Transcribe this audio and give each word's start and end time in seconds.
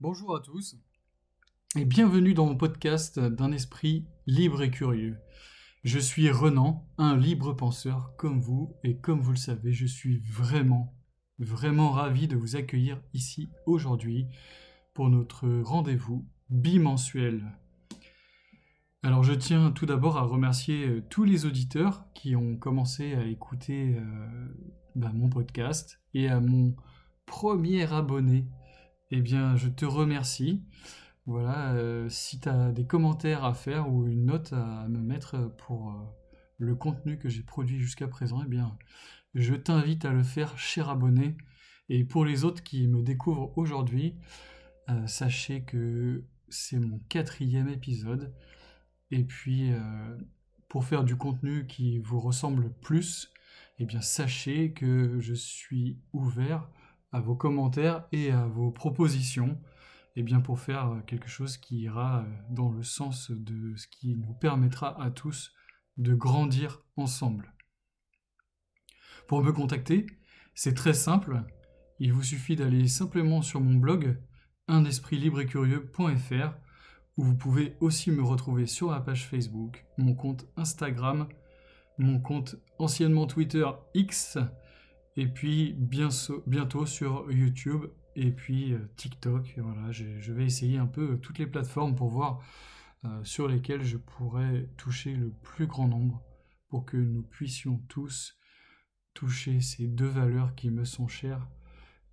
Bonjour 0.00 0.36
à 0.36 0.38
tous 0.38 0.76
et 1.74 1.84
bienvenue 1.84 2.32
dans 2.32 2.46
mon 2.46 2.56
podcast 2.56 3.18
d'un 3.18 3.50
esprit 3.50 4.06
libre 4.28 4.62
et 4.62 4.70
curieux. 4.70 5.18
Je 5.82 5.98
suis 5.98 6.30
Renan, 6.30 6.86
un 6.98 7.16
libre 7.16 7.52
penseur 7.52 8.12
comme 8.16 8.38
vous 8.38 8.76
et 8.84 8.98
comme 8.98 9.20
vous 9.20 9.32
le 9.32 9.36
savez, 9.36 9.72
je 9.72 9.86
suis 9.86 10.18
vraiment, 10.18 10.94
vraiment 11.40 11.90
ravi 11.90 12.28
de 12.28 12.36
vous 12.36 12.54
accueillir 12.54 13.02
ici 13.12 13.50
aujourd'hui 13.66 14.28
pour 14.94 15.10
notre 15.10 15.48
rendez-vous 15.64 16.24
bimensuel. 16.48 17.58
Alors 19.02 19.24
je 19.24 19.32
tiens 19.32 19.72
tout 19.72 19.86
d'abord 19.86 20.16
à 20.16 20.22
remercier 20.22 20.86
euh, 20.86 21.02
tous 21.10 21.24
les 21.24 21.44
auditeurs 21.44 22.04
qui 22.14 22.36
ont 22.36 22.56
commencé 22.56 23.14
à 23.16 23.24
écouter 23.24 23.96
euh, 23.96 24.48
bah, 24.94 25.10
mon 25.12 25.28
podcast 25.28 26.00
et 26.14 26.28
à 26.28 26.38
mon 26.38 26.76
premier 27.26 27.92
abonné 27.92 28.46
eh 29.10 29.20
bien, 29.20 29.56
je 29.56 29.68
te 29.68 29.84
remercie. 29.84 30.62
Voilà, 31.26 31.72
euh, 31.74 32.08
si 32.08 32.40
tu 32.40 32.48
as 32.48 32.72
des 32.72 32.86
commentaires 32.86 33.44
à 33.44 33.54
faire 33.54 33.90
ou 33.90 34.06
une 34.06 34.26
note 34.26 34.52
à 34.52 34.86
me 34.88 34.98
mettre 34.98 35.54
pour 35.58 35.90
euh, 35.90 35.94
le 36.58 36.74
contenu 36.74 37.18
que 37.18 37.28
j'ai 37.28 37.42
produit 37.42 37.80
jusqu'à 37.80 38.08
présent, 38.08 38.42
eh 38.44 38.48
bien, 38.48 38.76
je 39.34 39.54
t'invite 39.54 40.04
à 40.04 40.12
le 40.12 40.22
faire, 40.22 40.58
cher 40.58 40.88
abonné. 40.88 41.36
Et 41.88 42.04
pour 42.04 42.24
les 42.24 42.44
autres 42.44 42.62
qui 42.62 42.86
me 42.86 43.02
découvrent 43.02 43.56
aujourd'hui, 43.56 44.16
euh, 44.90 45.06
sachez 45.06 45.62
que 45.62 46.24
c'est 46.48 46.78
mon 46.78 46.98
quatrième 47.08 47.68
épisode. 47.68 48.34
Et 49.10 49.24
puis, 49.24 49.72
pour 50.68 50.84
faire 50.84 51.02
du 51.02 51.16
contenu 51.16 51.66
qui 51.66 51.98
vous 51.98 52.20
ressemble 52.20 52.74
plus, 52.82 53.32
eh 53.78 53.86
bien, 53.86 54.02
sachez 54.02 54.72
que 54.72 55.18
je 55.18 55.32
suis 55.32 55.98
ouvert 56.12 56.68
à 57.12 57.20
vos 57.20 57.36
commentaires 57.36 58.06
et 58.12 58.30
à 58.30 58.46
vos 58.46 58.70
propositions 58.70 59.58
eh 60.20 60.24
bien 60.24 60.40
pour 60.40 60.58
faire 60.58 61.00
quelque 61.06 61.28
chose 61.28 61.58
qui 61.58 61.82
ira 61.82 62.22
euh, 62.22 62.24
dans 62.50 62.70
le 62.70 62.82
sens 62.82 63.30
de 63.30 63.76
ce 63.76 63.86
qui 63.86 64.16
nous 64.16 64.34
permettra 64.34 65.00
à 65.00 65.12
tous 65.12 65.52
de 65.96 66.12
grandir 66.12 66.82
ensemble. 66.96 67.54
Pour 69.28 69.44
me 69.44 69.52
contacter, 69.52 70.06
c'est 70.56 70.74
très 70.74 70.92
simple. 70.92 71.44
Il 72.00 72.12
vous 72.12 72.24
suffit 72.24 72.56
d'aller 72.56 72.88
simplement 72.88 73.42
sur 73.42 73.60
mon 73.60 73.74
blog 73.74 74.20
undespritlibre-et-curieux.fr 74.66 76.56
où 77.16 77.22
vous 77.22 77.36
pouvez 77.36 77.76
aussi 77.78 78.10
me 78.10 78.22
retrouver 78.24 78.66
sur 78.66 78.88
ma 78.88 79.00
page 79.00 79.28
Facebook, 79.28 79.86
mon 79.98 80.14
compte 80.14 80.46
Instagram, 80.56 81.28
mon 81.96 82.18
compte 82.18 82.56
anciennement 82.80 83.28
Twitter 83.28 83.66
X 83.94 84.36
et 85.18 85.26
puis 85.26 85.74
bientôt 85.76 86.86
sur 86.86 87.28
YouTube 87.32 87.86
et 88.14 88.30
puis 88.30 88.72
euh, 88.72 88.78
TikTok. 88.94 89.52
Voilà, 89.58 89.90
je 89.90 90.32
vais 90.32 90.44
essayer 90.44 90.78
un 90.78 90.86
peu 90.86 91.14
euh, 91.14 91.16
toutes 91.16 91.40
les 91.40 91.46
plateformes 91.48 91.96
pour 91.96 92.08
voir 92.08 92.40
euh, 93.04 93.24
sur 93.24 93.48
lesquelles 93.48 93.82
je 93.82 93.96
pourrais 93.96 94.68
toucher 94.76 95.12
le 95.14 95.30
plus 95.42 95.66
grand 95.66 95.88
nombre 95.88 96.22
pour 96.68 96.86
que 96.86 96.96
nous 96.96 97.22
puissions 97.22 97.78
tous 97.88 98.38
toucher 99.12 99.60
ces 99.60 99.88
deux 99.88 100.06
valeurs 100.06 100.54
qui 100.54 100.70
me 100.70 100.84
sont 100.84 101.08
chères, 101.08 101.48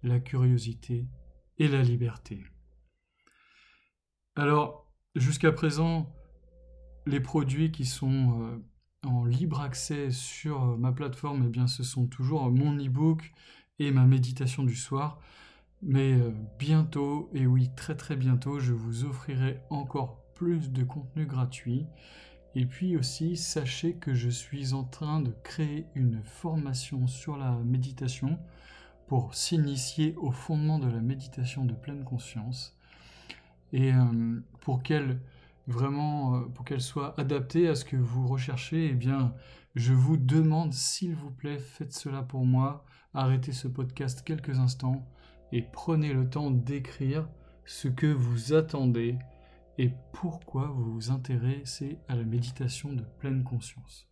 la 0.01 0.19
curiosité 0.19 1.05
et 1.59 1.67
la 1.67 1.83
liberté. 1.83 2.43
Alors, 4.35 4.91
jusqu'à 5.13 5.51
présent, 5.51 6.11
les 7.05 7.19
produits 7.19 7.71
qui 7.71 7.85
sont 7.85 8.63
en 9.05 9.25
libre 9.25 9.61
accès 9.61 10.11
sur 10.11 10.63
euh, 10.63 10.77
ma 10.77 10.91
plateforme, 10.91 11.43
eh 11.45 11.49
bien, 11.49 11.67
ce 11.67 11.83
sont 11.83 12.07
toujours 12.07 12.51
mon 12.51 12.77
e-book 12.77 13.33
et 13.79 13.91
ma 13.91 14.05
méditation 14.05 14.63
du 14.63 14.75
soir. 14.75 15.19
Mais 15.81 16.13
euh, 16.13 16.31
bientôt, 16.57 17.29
et 17.33 17.45
oui, 17.45 17.69
très 17.75 17.95
très 17.95 18.15
bientôt, 18.15 18.59
je 18.59 18.73
vous 18.73 19.05
offrirai 19.05 19.59
encore 19.69 20.21
plus 20.33 20.71
de 20.71 20.83
contenu 20.83 21.25
gratuit. 21.25 21.85
Et 22.55 22.65
puis 22.65 22.95
aussi, 22.97 23.35
sachez 23.35 23.95
que 23.95 24.13
je 24.13 24.29
suis 24.29 24.73
en 24.73 24.83
train 24.83 25.19
de 25.19 25.33
créer 25.43 25.85
une 25.93 26.21
formation 26.23 27.05
sur 27.05 27.37
la 27.37 27.51
méditation 27.51 28.39
pour 29.07 29.35
s'initier 29.35 30.15
au 30.15 30.31
fondement 30.31 30.79
de 30.79 30.87
la 30.87 31.01
méditation 31.01 31.65
de 31.65 31.73
pleine 31.73 32.03
conscience. 32.03 32.77
Et 33.73 33.93
euh, 33.93 34.39
pour 34.61 34.83
qu'elle 34.83 35.19
vraiment 35.67 36.35
euh, 36.35 36.41
pour 36.53 36.65
qu'elle 36.65 36.81
soit 36.81 37.19
adaptée 37.19 37.67
à 37.67 37.75
ce 37.75 37.85
que 37.85 37.97
vous 37.97 38.27
recherchez, 38.27 38.89
eh 38.89 38.93
bien, 38.93 39.33
je 39.75 39.93
vous 39.93 40.17
demande, 40.17 40.73
s'il 40.73 41.15
vous 41.15 41.31
plaît, 41.31 41.59
faites 41.59 41.93
cela 41.93 42.21
pour 42.21 42.45
moi, 42.45 42.85
arrêtez 43.13 43.51
ce 43.51 43.67
podcast 43.67 44.21
quelques 44.23 44.59
instants 44.59 45.05
et 45.51 45.61
prenez 45.61 46.13
le 46.13 46.29
temps 46.29 46.51
d'écrire 46.51 47.27
ce 47.65 47.87
que 47.87 48.07
vous 48.07 48.53
attendez 48.53 49.17
et 49.77 49.91
pourquoi 50.13 50.67
vous 50.67 50.93
vous 50.93 51.11
intéressez 51.11 51.99
à 52.07 52.15
la 52.15 52.23
méditation 52.23 52.93
de 52.93 53.03
pleine 53.19 53.43
conscience. 53.43 54.07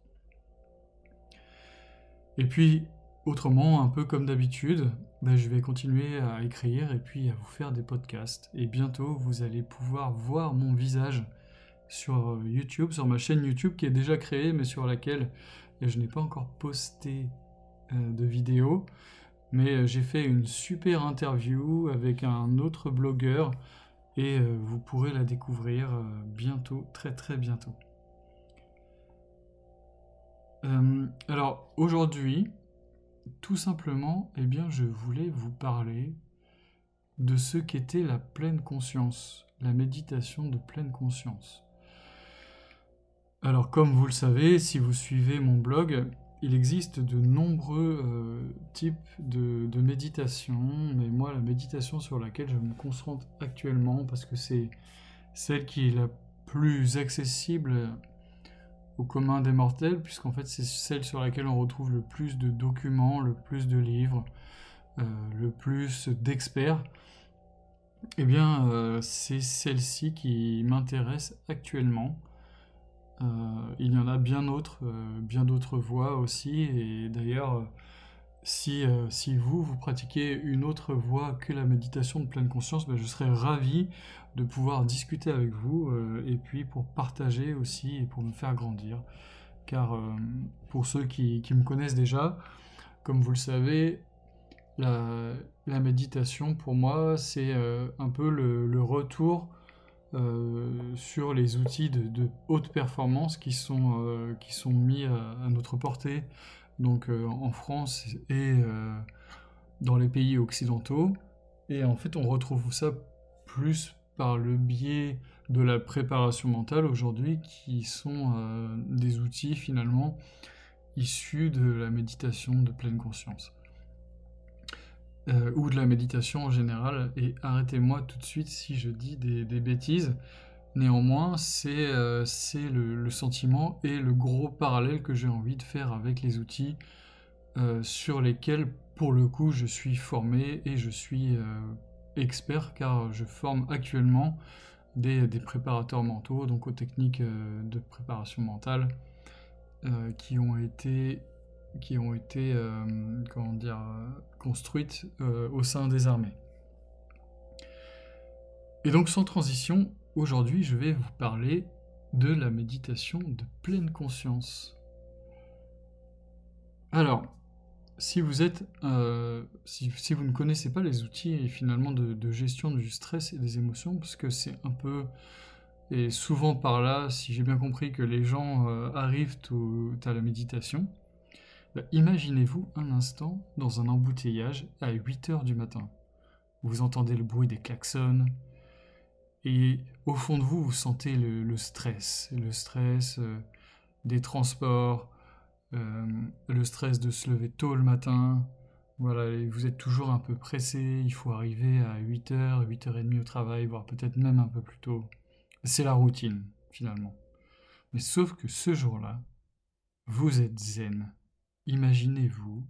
Et 2.37 2.45
puis, 2.45 2.83
autrement, 3.25 3.81
un 3.81 3.87
peu 3.87 4.05
comme 4.05 4.25
d'habitude, 4.25 4.91
ben, 5.21 5.35
je 5.35 5.47
vais 5.47 5.61
continuer 5.61 6.19
à 6.19 6.43
écrire 6.43 6.91
et 6.91 6.99
puis 6.99 7.29
à 7.29 7.33
vous 7.33 7.45
faire 7.45 7.71
des 7.71 7.83
podcasts. 7.83 8.49
Et 8.53 8.65
bientôt, 8.65 9.15
vous 9.15 9.43
allez 9.43 9.61
pouvoir 9.61 10.11
voir 10.11 10.53
mon 10.53 10.73
visage 10.73 11.23
sur 11.93 12.31
euh, 12.31 12.41
YouTube, 12.43 12.91
sur 12.91 13.05
ma 13.05 13.19
chaîne 13.19 13.45
YouTube 13.45 13.75
qui 13.75 13.85
est 13.85 13.91
déjà 13.91 14.17
créée, 14.17 14.51
mais 14.51 14.63
sur 14.63 14.87
laquelle 14.87 15.29
je 15.81 15.99
n'ai 15.99 16.07
pas 16.07 16.21
encore 16.21 16.49
posté 16.57 17.27
euh, 17.91 18.11
de 18.11 18.25
vidéo. 18.25 18.85
Mais 19.51 19.73
euh, 19.73 19.85
j'ai 19.85 20.01
fait 20.01 20.25
une 20.25 20.47
super 20.47 21.05
interview 21.05 21.89
avec 21.89 22.23
un 22.23 22.57
autre 22.57 22.89
blogueur 22.89 23.51
et 24.17 24.39
vous 24.39 24.77
pourrez 24.77 25.11
la 25.11 25.23
découvrir 25.23 25.89
bientôt, 26.27 26.85
très 26.93 27.15
très 27.15 27.35
bientôt. 27.35 27.73
alors 31.27 31.73
aujourd'hui, 31.77 32.51
tout 33.41 33.55
simplement, 33.55 34.31
eh 34.37 34.45
bien, 34.45 34.69
je 34.69 34.83
voulais 34.83 35.29
vous 35.29 35.49
parler 35.49 36.13
de 37.17 37.37
ce 37.37 37.57
qu'était 37.57 38.03
la 38.03 38.19
pleine 38.19 38.61
conscience, 38.61 39.47
la 39.61 39.73
méditation 39.73 40.47
de 40.47 40.59
pleine 40.59 40.91
conscience. 40.91 41.63
Alors 43.45 43.69
comme 43.69 43.91
vous 43.91 44.05
le 44.05 44.13
savez, 44.13 44.57
si 44.57 44.79
vous 44.79 44.93
suivez 44.93 45.41
mon 45.41 45.57
blog, 45.57 46.05
il 46.41 46.55
existe 46.55 47.01
de 47.01 47.17
nombreux 47.17 48.01
euh, 48.01 48.41
types 48.71 48.95
de, 49.19 49.81
méditation, 49.81 50.61
mais 50.95 51.09
moi 51.09 51.33
la 51.33 51.41
méditation 51.41 51.99
sur 51.99 52.19
laquelle 52.19 52.47
je 52.47 52.55
me 52.55 52.73
concentre 52.73 53.27
actuellement, 53.41 54.05
parce 54.05 54.23
que 54.23 54.37
c'est 54.37 54.69
celle 55.33 55.65
qui 55.65 55.89
est 55.89 55.91
la 55.91 56.07
plus 56.45 56.97
accessible 56.97 57.89
au 58.97 59.03
commun 59.03 59.41
des 59.41 59.51
mortels, 59.51 60.01
puisqu'en 60.01 60.31
fait 60.31 60.47
c'est 60.47 60.63
celle 60.63 61.03
sur 61.03 61.19
laquelle 61.19 61.47
on 61.47 61.59
retrouve 61.59 61.91
le 61.91 62.01
plus 62.01 62.37
de 62.37 62.49
documents, 62.49 63.19
le 63.19 63.33
plus 63.33 63.67
de 63.67 63.77
livres, 63.77 64.23
euh, 64.99 65.03
le 65.37 65.51
plus 65.51 66.07
d'experts, 66.07 66.81
eh 68.17 68.23
bien 68.23 68.69
euh, 68.69 69.01
c'est 69.01 69.41
celle-ci 69.41 70.13
qui 70.13 70.63
m'intéresse 70.65 71.35
actuellement. 71.49 72.17
Euh, 73.21 73.25
il 73.79 73.93
y 73.93 73.97
en 73.97 74.07
a 74.07 74.17
bien 74.17 74.43
d'autres, 74.43 74.79
euh, 74.83 75.19
bien 75.21 75.45
d'autres 75.45 75.77
voies 75.77 76.17
aussi. 76.17 76.63
Et 76.63 77.09
d'ailleurs, 77.09 77.55
euh, 77.55 77.63
si, 78.43 78.83
si, 79.09 79.37
vous, 79.37 79.63
vous 79.63 79.77
pratiquez 79.77 80.33
une 80.33 80.65
autre 80.65 80.93
voie 80.93 81.33
que 81.33 81.53
la 81.53 81.63
méditation 81.65 82.19
de 82.19 82.25
pleine 82.25 82.49
conscience, 82.49 82.87
ben, 82.87 82.97
je 82.97 83.05
serais 83.05 83.29
ravi 83.29 83.87
de 84.35 84.43
pouvoir 84.43 84.83
discuter 84.83 85.31
avec 85.31 85.53
vous 85.53 85.93
et 86.27 86.35
puis 86.37 86.65
pour 86.65 86.83
partager 86.85 87.53
aussi 87.53 87.97
et 87.97 88.03
pour 88.03 88.21
me 88.21 88.33
faire 88.33 88.53
grandir. 88.53 89.01
Car 89.65 89.97
pour 90.67 90.85
ceux 90.85 91.05
qui, 91.05 91.41
qui, 91.41 91.53
me 91.53 91.63
connaissent 91.63 91.95
déjà, 91.95 92.37
comme 93.03 93.21
vous 93.21 93.29
le 93.29 93.37
savez, 93.37 94.03
la, 94.77 95.79
méditation 95.79 96.53
pour 96.53 96.75
moi 96.75 97.17
c'est 97.17 97.53
un 97.97 98.09
peu 98.09 98.29
le 98.29 98.81
retour 98.81 99.47
euh, 100.13 100.69
sur 100.95 101.33
les 101.33 101.57
outils 101.57 101.89
de, 101.89 102.29
haute 102.47 102.69
performance 102.69 103.37
qui 103.37 103.51
sont, 103.51 104.03
euh, 104.05 104.35
mis 104.67 105.05
à, 105.05 105.49
notre 105.49 105.75
portée, 105.75 106.23
donc 106.77 107.09
euh, 107.09 107.25
en 107.25 107.51
France 107.51 108.05
et 108.29 108.53
dans 109.81 109.97
les 109.97 110.09
pays 110.09 110.37
occidentaux. 110.37 111.13
Et 111.69 111.83
en 111.83 111.95
fait, 111.95 112.15
on 112.15 112.27
retrouve 112.27 112.71
ça 112.71 112.91
plus 113.45 113.95
par 114.17 114.37
le 114.37 114.55
biais 114.55 115.19
de 115.49 115.61
la 115.61 115.79
préparation 115.79 116.47
mentale 116.47 116.85
aujourd'hui, 116.85 117.39
qui 117.41 117.83
sont 117.83 118.33
des 118.87 119.19
outils 119.19 119.55
finalement 119.55 120.15
issus 120.95 121.49
de 121.49 121.71
la 121.71 121.89
méditation 121.89 122.53
de 122.53 122.71
pleine 122.71 122.97
conscience. 122.97 123.51
Euh, 125.29 125.53
ou 125.55 125.69
de 125.69 125.77
la 125.77 125.85
méditation 125.85 126.43
en 126.43 126.51
général, 126.51 127.13
et 127.15 127.33
arrêtez-moi 127.43 128.01
tout 128.01 128.17
de 128.17 128.25
suite 128.25 128.49
si 128.49 128.75
je 128.75 128.89
dis 128.89 129.15
des, 129.15 129.59
bêtises. 129.61 130.13
Néanmoins, 130.75 131.37
c'est 131.37 131.87
euh, 131.87 132.25
le, 132.73 133.09
sentiment 133.09 133.79
et 133.85 133.99
le 133.99 134.11
gros 134.11 134.49
parallèle 134.49 135.01
que 135.01 135.13
j'ai 135.13 135.29
envie 135.29 135.55
de 135.55 135.63
faire 135.63 135.93
avec 135.93 136.21
les 136.21 136.39
outils 136.39 136.75
euh, 137.55 137.81
sur 137.83 138.19
lesquels, 138.19 138.67
pour 138.95 139.13
le 139.13 139.29
coup, 139.29 139.51
je 139.51 139.65
suis 139.65 139.95
formé 139.95 140.61
et 140.65 140.75
je 140.75 140.89
suis 140.89 141.37
expert 142.17 142.73
car 142.73 143.13
je 143.13 143.23
forme 143.23 143.65
actuellement 143.69 144.37
des, 144.97 145.25
préparateurs 145.39 146.03
mentaux, 146.03 146.45
donc 146.47 146.67
aux 146.67 146.73
techniques 146.73 147.21
de 147.21 147.79
préparation 147.79 148.41
mentale 148.41 148.89
qui 150.17 150.37
ont 150.37 150.57
été, 150.57 151.21
qui 151.81 151.97
ont 151.97 152.13
été 152.13 152.55
comment 153.33 153.53
dire, 153.53 153.79
construites 154.39 155.05
au 155.19 155.63
sein 155.63 155.87
des 155.87 156.07
armées. 156.07 156.35
Et 158.85 158.91
donc 158.91 159.09
sans 159.09 159.23
transition, 159.23 159.91
aujourd'hui 160.15 160.63
je 160.63 160.75
vais 160.75 160.93
vous 160.93 161.11
parler 161.17 161.65
de 162.13 162.33
la 162.33 162.49
méditation 162.49 163.19
de 163.19 163.43
pleine 163.61 163.89
conscience. 163.89 164.77
Alors, 166.91 167.25
si 167.97 168.21
vous 168.21 168.41
êtes, 168.41 168.63
euh, 168.83 169.43
si, 169.65 169.89
vous 170.13 170.23
ne 170.23 170.31
connaissez 170.31 170.71
pas 170.71 170.81
les 170.81 171.03
outils 171.03 171.47
finalement 171.49 171.91
de, 171.91 172.31
gestion 172.31 172.71
du 172.71 172.89
stress 172.89 173.33
et 173.33 173.37
des 173.37 173.57
émotions, 173.57 173.97
parce 173.97 174.15
que 174.15 174.29
c'est 174.29 174.57
un 174.63 174.71
peu 174.71 175.05
et 175.91 176.09
souvent 176.09 176.55
par 176.55 176.81
là, 176.81 177.09
si 177.09 177.33
j'ai 177.33 177.43
bien 177.43 177.57
compris 177.57 177.91
que 177.91 178.01
les 178.01 178.23
gens 178.23 178.67
euh, 178.67 178.89
arrivent 178.93 179.37
à 180.05 180.13
la 180.13 180.21
méditation, 180.21 180.87
imaginez-vous 181.91 182.69
un 182.75 182.91
instant 182.91 183.39
dans 183.57 183.81
un 183.81 183.87
embouteillage 183.87 184.67
à 184.81 184.91
8 184.91 185.29
heures 185.29 185.43
du 185.43 185.55
matin. 185.55 185.89
Vous 186.63 186.81
entendez 186.81 187.15
le 187.15 187.23
bruit 187.23 187.47
des 187.47 187.57
klaxons, 187.57 188.25
et 189.45 189.79
au 190.05 190.15
fond 190.15 190.37
de 190.37 190.43
vous, 190.43 190.63
vous 190.63 190.71
sentez 190.71 191.15
le, 191.15 191.57
stress, 191.57 192.29
le 192.31 192.51
stress 192.51 193.19
euh, 193.19 193.37
des 194.05 194.21
transports, 194.21 195.09
euh, 195.73 196.05
le 196.47 196.63
stress 196.63 196.99
de 196.99 197.11
se 197.11 197.29
lever 197.29 197.49
tôt 197.49 197.75
le 197.75 197.83
matin. 197.83 198.47
Voilà, 198.99 199.25
vous 199.49 199.65
êtes 199.65 199.77
toujours 199.77 200.11
un 200.11 200.19
peu 200.19 200.35
pressé, 200.35 200.79
il 201.03 201.13
faut 201.13 201.31
arriver 201.33 201.79
à 201.79 201.99
8h, 201.99 202.65
8h30 202.65 203.19
au 203.19 203.23
travail, 203.23 203.65
voire 203.65 203.85
peut-être 203.85 204.15
même 204.15 204.39
un 204.39 204.47
peu 204.47 204.61
plus 204.61 204.77
tôt. 204.77 205.09
C'est 205.63 205.83
la 205.83 205.93
routine, 205.93 206.45
finalement. 206.71 207.13
Mais 207.91 207.99
sauf 207.99 208.33
que 208.33 208.47
ce 208.47 208.73
jour-là, 208.73 209.21
vous 210.07 210.41
êtes 210.41 210.57
zen. 210.57 211.11
Imaginez-vous 211.65 212.67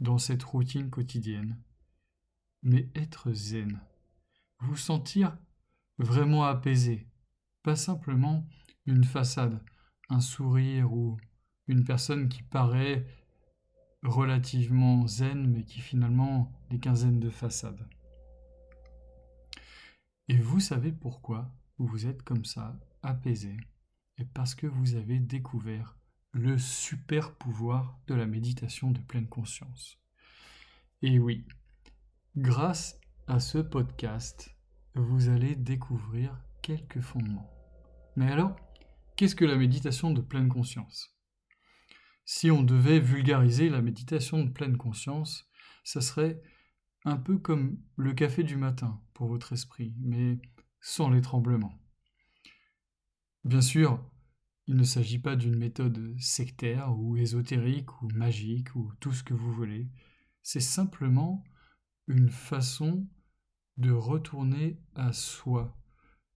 dans 0.00 0.18
cette 0.18 0.42
routine 0.42 0.90
quotidienne, 0.90 1.58
mais 2.62 2.90
être 2.94 3.32
zen. 3.32 3.80
Vous 4.60 4.76
sentir 4.76 5.38
vraiment 5.98 6.44
apaisé, 6.44 7.08
pas 7.62 7.76
simplement 7.76 8.46
une 8.86 9.04
façade, 9.04 9.62
un 10.10 10.20
sourire 10.20 10.92
ou 10.92 11.16
une 11.66 11.84
personne 11.84 12.28
qui 12.28 12.42
paraît 12.42 13.06
relativement 14.02 15.06
zen 15.06 15.46
mais 15.46 15.64
qui 15.64 15.80
finalement 15.80 16.52
qu'un 16.80 16.94
zen 16.94 17.20
de 17.20 17.30
façade. 17.30 17.88
Et 20.28 20.36
vous 20.36 20.60
savez 20.60 20.92
pourquoi 20.92 21.54
vous 21.78 22.06
êtes 22.06 22.22
comme 22.22 22.44
ça, 22.44 22.78
apaisé, 23.02 23.56
et 24.18 24.24
parce 24.24 24.54
que 24.54 24.66
vous 24.66 24.94
avez 24.94 25.18
découvert 25.18 25.96
le 26.34 26.58
super 26.58 27.32
pouvoir 27.32 27.96
de 28.08 28.14
la 28.14 28.26
méditation 28.26 28.90
de 28.90 28.98
pleine 28.98 29.28
conscience. 29.28 29.98
Et 31.00 31.20
oui, 31.20 31.46
grâce 32.36 33.00
à 33.28 33.38
ce 33.38 33.58
podcast, 33.58 34.50
vous 34.96 35.28
allez 35.28 35.54
découvrir 35.54 36.36
quelques 36.60 37.00
fondements. 37.00 37.50
Mais 38.16 38.30
alors, 38.30 38.56
qu'est-ce 39.16 39.36
que 39.36 39.44
la 39.44 39.56
méditation 39.56 40.10
de 40.10 40.20
pleine 40.20 40.48
conscience? 40.48 41.16
Si 42.24 42.50
on 42.50 42.62
devait 42.62 43.00
vulgariser 43.00 43.68
la 43.68 43.80
méditation 43.80 44.42
de 44.42 44.50
pleine 44.50 44.76
conscience, 44.76 45.48
ça 45.84 46.00
serait 46.00 46.42
un 47.04 47.16
peu 47.16 47.38
comme 47.38 47.78
le 47.96 48.12
café 48.12 48.42
du 48.42 48.56
matin 48.56 49.00
pour 49.12 49.28
votre 49.28 49.52
esprit, 49.52 49.94
mais 50.00 50.38
sans 50.80 51.10
les 51.10 51.20
tremblements. 51.20 51.78
Bien 53.44 53.60
sûr, 53.60 54.02
il 54.66 54.76
ne 54.76 54.84
s'agit 54.84 55.18
pas 55.18 55.36
d'une 55.36 55.56
méthode 55.56 56.14
sectaire 56.18 56.96
ou 56.96 57.16
ésotérique 57.16 58.02
ou 58.02 58.08
magique 58.14 58.74
ou 58.74 58.92
tout 59.00 59.12
ce 59.12 59.22
que 59.22 59.34
vous 59.34 59.52
voulez. 59.52 59.88
C'est 60.42 60.60
simplement 60.60 61.44
une 62.06 62.30
façon 62.30 63.06
de 63.76 63.90
retourner 63.90 64.78
à 64.94 65.12
soi, 65.12 65.76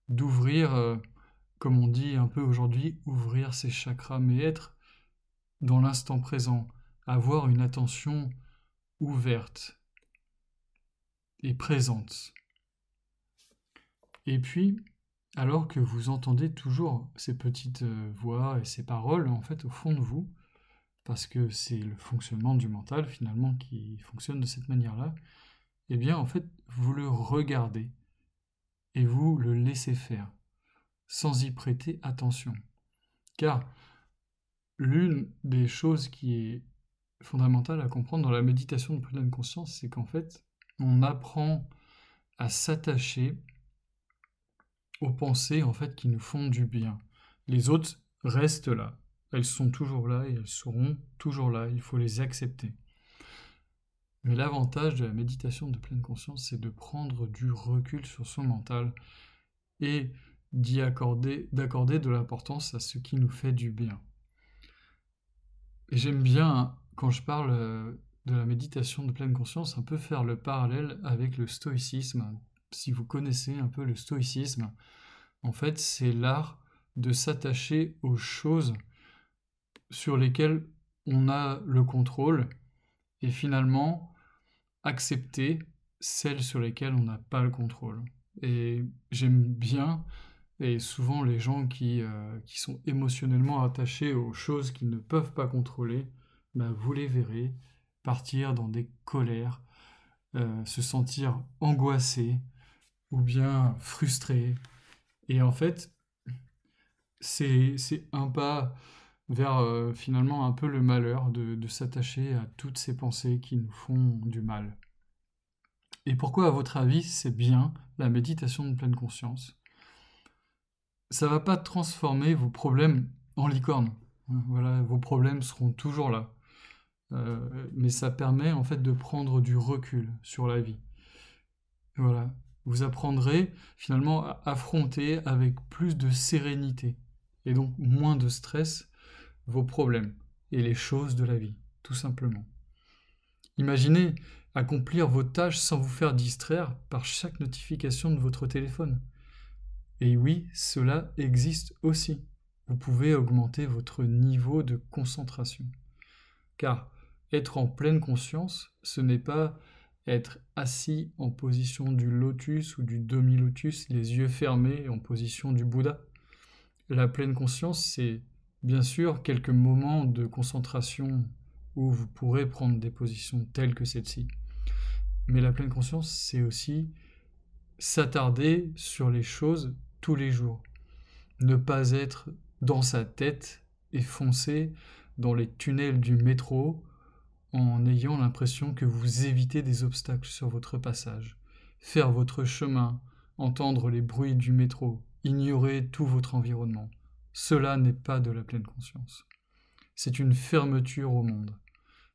d'ouvrir, 0.09 0.75
euh, 0.75 0.97
comme 1.59 1.79
on 1.79 1.89
dit 1.89 2.17
un 2.17 2.27
peu 2.27 2.41
aujourd'hui, 2.41 3.01
ouvrir 3.07 3.55
ses 3.55 3.71
chakras, 3.71 4.19
mais 4.19 4.43
être 4.43 4.77
dans 5.61 5.81
l'instant 5.81 6.21
présent, 6.21 6.69
avoir 7.07 7.49
une 7.49 7.61
attention 7.61 8.29
ouverte 9.01 9.79
et 11.41 11.55
présente. 11.55 12.33
Et 14.27 14.39
puis, 14.39 14.79
alors 15.39 15.69
que 15.69 15.79
vous 15.79 16.09
entendez 16.09 16.51
toujours 16.51 17.09
ces 17.15 17.37
petites 17.37 17.83
euh, 17.83 18.11
voix 18.17 18.59
et 18.59 18.65
ces 18.65 18.85
paroles, 18.85 19.29
en 19.29 19.41
fait, 19.41 19.65
au 19.65 19.71
fond 19.71 19.93
de 19.93 20.01
vous, 20.01 20.29
parce 21.05 21.29
que 21.29 21.49
c'est 21.49 21.79
le 21.79 21.95
fonctionnement 21.95 22.57
du 22.57 22.67
mental 22.67 23.07
finalement 23.07 23.55
qui 23.55 23.99
fonctionne 23.99 24.41
de 24.41 24.47
cette 24.47 24.69
manière-là, 24.69 25.15
eh 25.91 25.97
bien 25.97 26.19
en 26.19 26.27
fait 26.27 26.45
vous 26.67 26.93
le 26.93 27.09
regardez 27.09 27.89
et 28.95 29.07
vous 29.07 29.39
le 29.39 29.55
laissez 29.55 29.95
faire, 29.95 30.29
sans 31.07 31.45
y 31.45 31.53
prêter 31.53 32.01
attention. 32.03 32.53
Car 33.37 33.61
l'une 34.77 35.31
des 35.45 35.69
choses 35.69 36.09
qui 36.09 36.35
est 36.35 36.65
fondamentale 37.23 37.81
à 37.81 37.87
comprendre 37.87 38.25
dans 38.25 38.33
la 38.33 38.43
méditation 38.43 38.97
de 38.97 39.07
pleine 39.07 39.31
conscience, 39.31 39.73
c'est 39.73 39.89
qu'en 39.89 40.05
fait, 40.05 40.45
on 40.81 41.03
apprend 41.05 41.69
à 42.39 42.49
s'attacher 42.49 43.37
aux 45.01 45.13
pensées 45.13 45.63
en 45.63 45.73
fait 45.73 45.95
qui 45.95 46.09
nous 46.09 46.19
font 46.19 46.49
du 46.49 46.67
bien. 46.67 46.99
Les 47.47 47.69
autres 47.69 48.01
restent 48.25 48.69
là, 48.69 48.99
elles 49.33 49.45
sont 49.45 49.71
toujours 49.71 50.09
là 50.09 50.27
et 50.27 50.35
elles 50.35 50.47
seront 50.47 50.97
toujours 51.19 51.51
là, 51.51 51.69
il 51.69 51.81
faut 51.81 51.99
les 51.99 52.21
accepter. 52.21 52.75
Mais 54.25 54.35
l'avantage 54.35 54.97
de 54.97 55.07
la 55.07 55.13
méditation 55.13 55.71
de 55.71 55.79
pleine 55.79 56.03
conscience, 56.03 56.49
c'est 56.49 56.61
de 56.61 56.71
prendre 56.71 57.27
du 57.27 57.51
recul 57.51 58.05
sur 58.05 58.27
son 58.27 58.43
mental 58.43 58.93
et 59.81 60.11
d'y 60.53 60.81
accorder, 60.81 61.49
d'accorder 61.53 61.99
de 61.99 62.11
l'importance 62.11 62.75
à 62.75 62.81
ce 62.81 62.99
qui 62.99 63.17
nous 63.17 63.29
fait 63.29 63.53
du 63.53 63.71
bien. 63.71 64.01
J'aime 65.93 66.23
bien, 66.23 66.75
quand 66.97 67.11
je 67.11 67.23
parle 67.23 67.51
euh, 67.51 67.93
de 68.27 68.35
la 68.35 68.45
méditation 68.45 69.05
de 69.05 69.13
pleine 69.13 69.33
conscience, 69.33 69.79
un 69.79 69.83
peu 69.83 69.97
faire 69.97 70.25
le 70.25 70.37
parallèle 70.37 71.01
avec 71.05 71.39
le 71.39 71.47
stoïcisme. 71.47 72.39
Si 72.71 72.93
vous 72.93 73.05
connaissez 73.05 73.59
un 73.59 73.69
peu 73.69 73.85
le 73.85 73.95
stoïcisme, 73.95 74.71
en 75.43 75.53
fait, 75.53 75.79
c'est 75.79 76.13
l'art 76.13 76.61
de 76.97 77.13
s'attacher 77.13 77.97
aux 78.03 78.17
choses 78.17 78.75
sur 79.91 80.17
lesquelles 80.17 80.67
on 81.07 81.29
a 81.29 81.61
le 81.65 81.85
contrôle 81.85 82.49
et 83.23 83.31
finalement 83.31 84.15
accepter 84.83 85.61
celles 86.01 86.43
sur 86.43 86.61
lesquelles 86.61 86.95
on 86.95 87.05
n'a 87.05 87.19
pas 87.31 87.43
le 87.43 87.51
contrôle. 87.51 88.05
Et 88.43 88.85
j'aime 89.11 89.43
bien, 89.43 90.05
et 90.61 90.79
souvent 90.79 91.23
les 91.23 91.39
gens 91.39 91.67
qui, 91.67 92.03
euh, 92.03 92.39
sont 92.47 92.81
émotionnellement 92.87 93.63
attachés 93.63 94.13
aux 94.13 94.33
choses 94.33 94.71
qu'ils 94.71 94.91
ne 94.91 94.99
peuvent 94.99 95.33
pas 95.33 95.47
contrôler, 95.47 96.07
bah, 96.55 96.71
vous 96.77 96.93
les 96.93 97.07
verrez 97.07 97.55
partir 98.03 98.55
dans 98.55 98.69
des 98.69 98.91
colères, 99.05 99.63
euh, 100.35 100.65
se 100.65 100.83
sentir 100.83 101.43
angoissés 101.61 102.39
ou 103.11 103.21
bien 103.21 103.77
frustrés. 103.81 104.55
Et 105.29 105.43
en 105.43 105.53
fait, 105.53 105.93
c'est 107.21 107.77
un 108.13 108.29
pas 108.29 108.75
vers 109.29 109.59
euh, 109.59 109.93
finalement 109.93 110.47
un 110.47 110.53
peu 110.53 110.67
le 110.67 110.83
malheur 110.83 111.31
de, 111.31 111.67
s'attacher 111.69 112.35
à 112.35 112.47
toutes 112.57 112.79
ces 112.79 112.97
pensées 112.97 113.41
qui 113.41 113.57
nous 113.57 113.71
font 113.71 114.21
du 114.25 114.41
mal. 114.41 114.77
Et 116.07 116.15
pourquoi, 116.17 116.47
à 116.47 116.51
votre 116.51 116.79
avis, 116.79 117.03
c'est 117.03 117.35
bien 117.35 117.75
la 117.99 118.09
méditation 118.09 118.65
de 118.65 118.75
pleine 118.75 118.97
conscience? 118.97 119.59
Ça 121.11 121.29
va 121.29 121.41
pas 121.41 121.57
transformer 121.57 122.35
vos 122.35 122.51
problèmes 122.51 123.11
en 123.37 123.49
licorne. 123.49 123.93
Voilà, 124.29 124.83
vos 124.83 124.99
problèmes 124.99 125.43
seront 125.43 125.73
toujours 125.73 126.11
là. 126.11 126.33
Euh, 127.13 127.69
mais 127.73 127.89
ça 127.91 128.11
permet 128.11 128.53
en 128.53 128.65
fait 128.65 128.83
de 128.83 128.93
prendre 128.93 129.41
du 129.41 129.57
recul 129.57 130.13
sur 130.23 130.47
la 130.47 130.61
vie. 130.61 130.79
Voilà, 131.97 132.31
vous 132.69 132.83
apprendrez 132.83 133.51
finalement 133.79 134.27
à 134.27 134.43
affronter 134.45 135.21
avec 135.25 135.55
plus 135.71 135.97
de 135.97 136.11
sérénité 136.11 136.99
et 137.47 137.55
donc 137.55 137.75
moins 137.79 138.15
de 138.15 138.29
stress 138.29 138.89
vos 139.47 139.65
problèmes 139.65 140.15
et 140.53 140.63
les 140.63 140.75
choses 140.75 141.15
de 141.15 141.25
la 141.25 141.37
vie, 141.37 141.57
tout 141.83 141.95
simplement. 141.95 142.45
Imaginez 143.57 144.15
accomplir 144.55 145.09
vos 145.09 145.23
tâches 145.23 145.57
sans 145.57 145.79
vous 145.79 145.89
faire 145.89 146.13
distraire 146.13 146.77
par 146.91 147.07
chaque 147.07 147.41
notification 147.41 148.11
de 148.11 148.21
votre 148.21 148.47
téléphone. 148.47 149.01
Et 150.01 150.19
oui, 150.19 150.47
cela 150.53 151.13
existe 151.17 151.73
aussi. 151.83 152.23
Vous 152.67 152.77
pouvez 152.77 153.15
augmenter 153.15 153.65
votre 153.65 154.05
niveau 154.05 154.63
de 154.63 154.77
concentration. 154.91 155.65
Car 156.59 156.91
être 157.33 157.57
en 157.57 157.67
pleine 157.67 158.01
conscience, 158.01 158.71
ce 158.83 159.01
n'est 159.01 159.19
pas 159.19 159.59
être 160.09 160.39
assis 160.57 161.13
en 161.19 161.31
position 161.31 161.93
du 161.93 162.11
lotus 162.11 162.79
ou 162.79 162.83
du 162.83 162.99
demi-lotus, 162.99 163.89
les 163.91 164.17
yeux 164.17 164.29
fermés 164.29 164.89
en 164.89 164.99
position 164.99 165.53
du 165.53 165.65
Bouddha. 165.65 166.01
La 166.89 167.07
pleine 167.07 167.35
conscience, 167.35 167.85
c'est 167.85 168.23
bien 168.63 168.83
sûr 168.83 169.23
quelques 169.23 169.51
moments 169.51 170.05
de 170.05 170.27
concentration 170.27 171.25
où 171.77 171.91
vous 171.91 172.07
pourrez 172.07 172.49
prendre 172.49 172.79
des 172.79 172.91
positions 172.91 173.47
telles 173.53 173.75
que 173.75 173.85
celle-ci. 173.85 174.27
Mais 175.29 175.43
la 175.43 175.53
pleine 175.53 175.69
conscience, 175.69 176.11
c'est 176.11 176.41
aussi 176.41 176.89
s'attarder 177.79 178.73
sur 178.75 179.11
les 179.11 179.23
choses 179.23 179.75
tous 180.01 180.17
les 180.17 180.31
jours. 180.31 180.63
Ne 181.41 181.57
pas 181.57 181.93
être 181.93 182.31
dans 182.63 182.83
sa 182.83 183.05
tête 183.05 183.63
et 183.93 184.01
foncer 184.01 184.73
dans 185.19 185.35
les 185.35 185.51
tunnels 185.53 186.01
du 186.01 186.17
métro 186.17 186.83
en 187.53 187.87
ayant 187.87 188.19
l'impression 188.19 188.75
que 188.75 188.85
vous 188.85 189.27
évitez 189.27 189.63
des 189.63 189.85
obstacles 189.85 190.29
sur 190.29 190.49
votre 190.49 190.79
passage. 190.79 191.37
Faire 191.79 192.11
votre 192.11 192.45
chemin, 192.45 193.01
entendre 193.37 193.91
les 193.91 194.03
bruits 194.03 194.35
du 194.35 194.53
métro, 194.53 195.03
ignorer 195.25 195.87
tout 195.87 196.07
votre 196.07 196.35
environnement. 196.35 196.91
Cela 197.33 197.77
n'est 197.77 197.93
pas 197.93 198.21
de 198.21 198.31
la 198.31 198.43
pleine 198.43 198.67
conscience. 198.67 199.25
C'est 199.95 200.19
une 200.19 200.35
fermeture 200.35 201.13
au 201.13 201.23
monde 201.23 201.55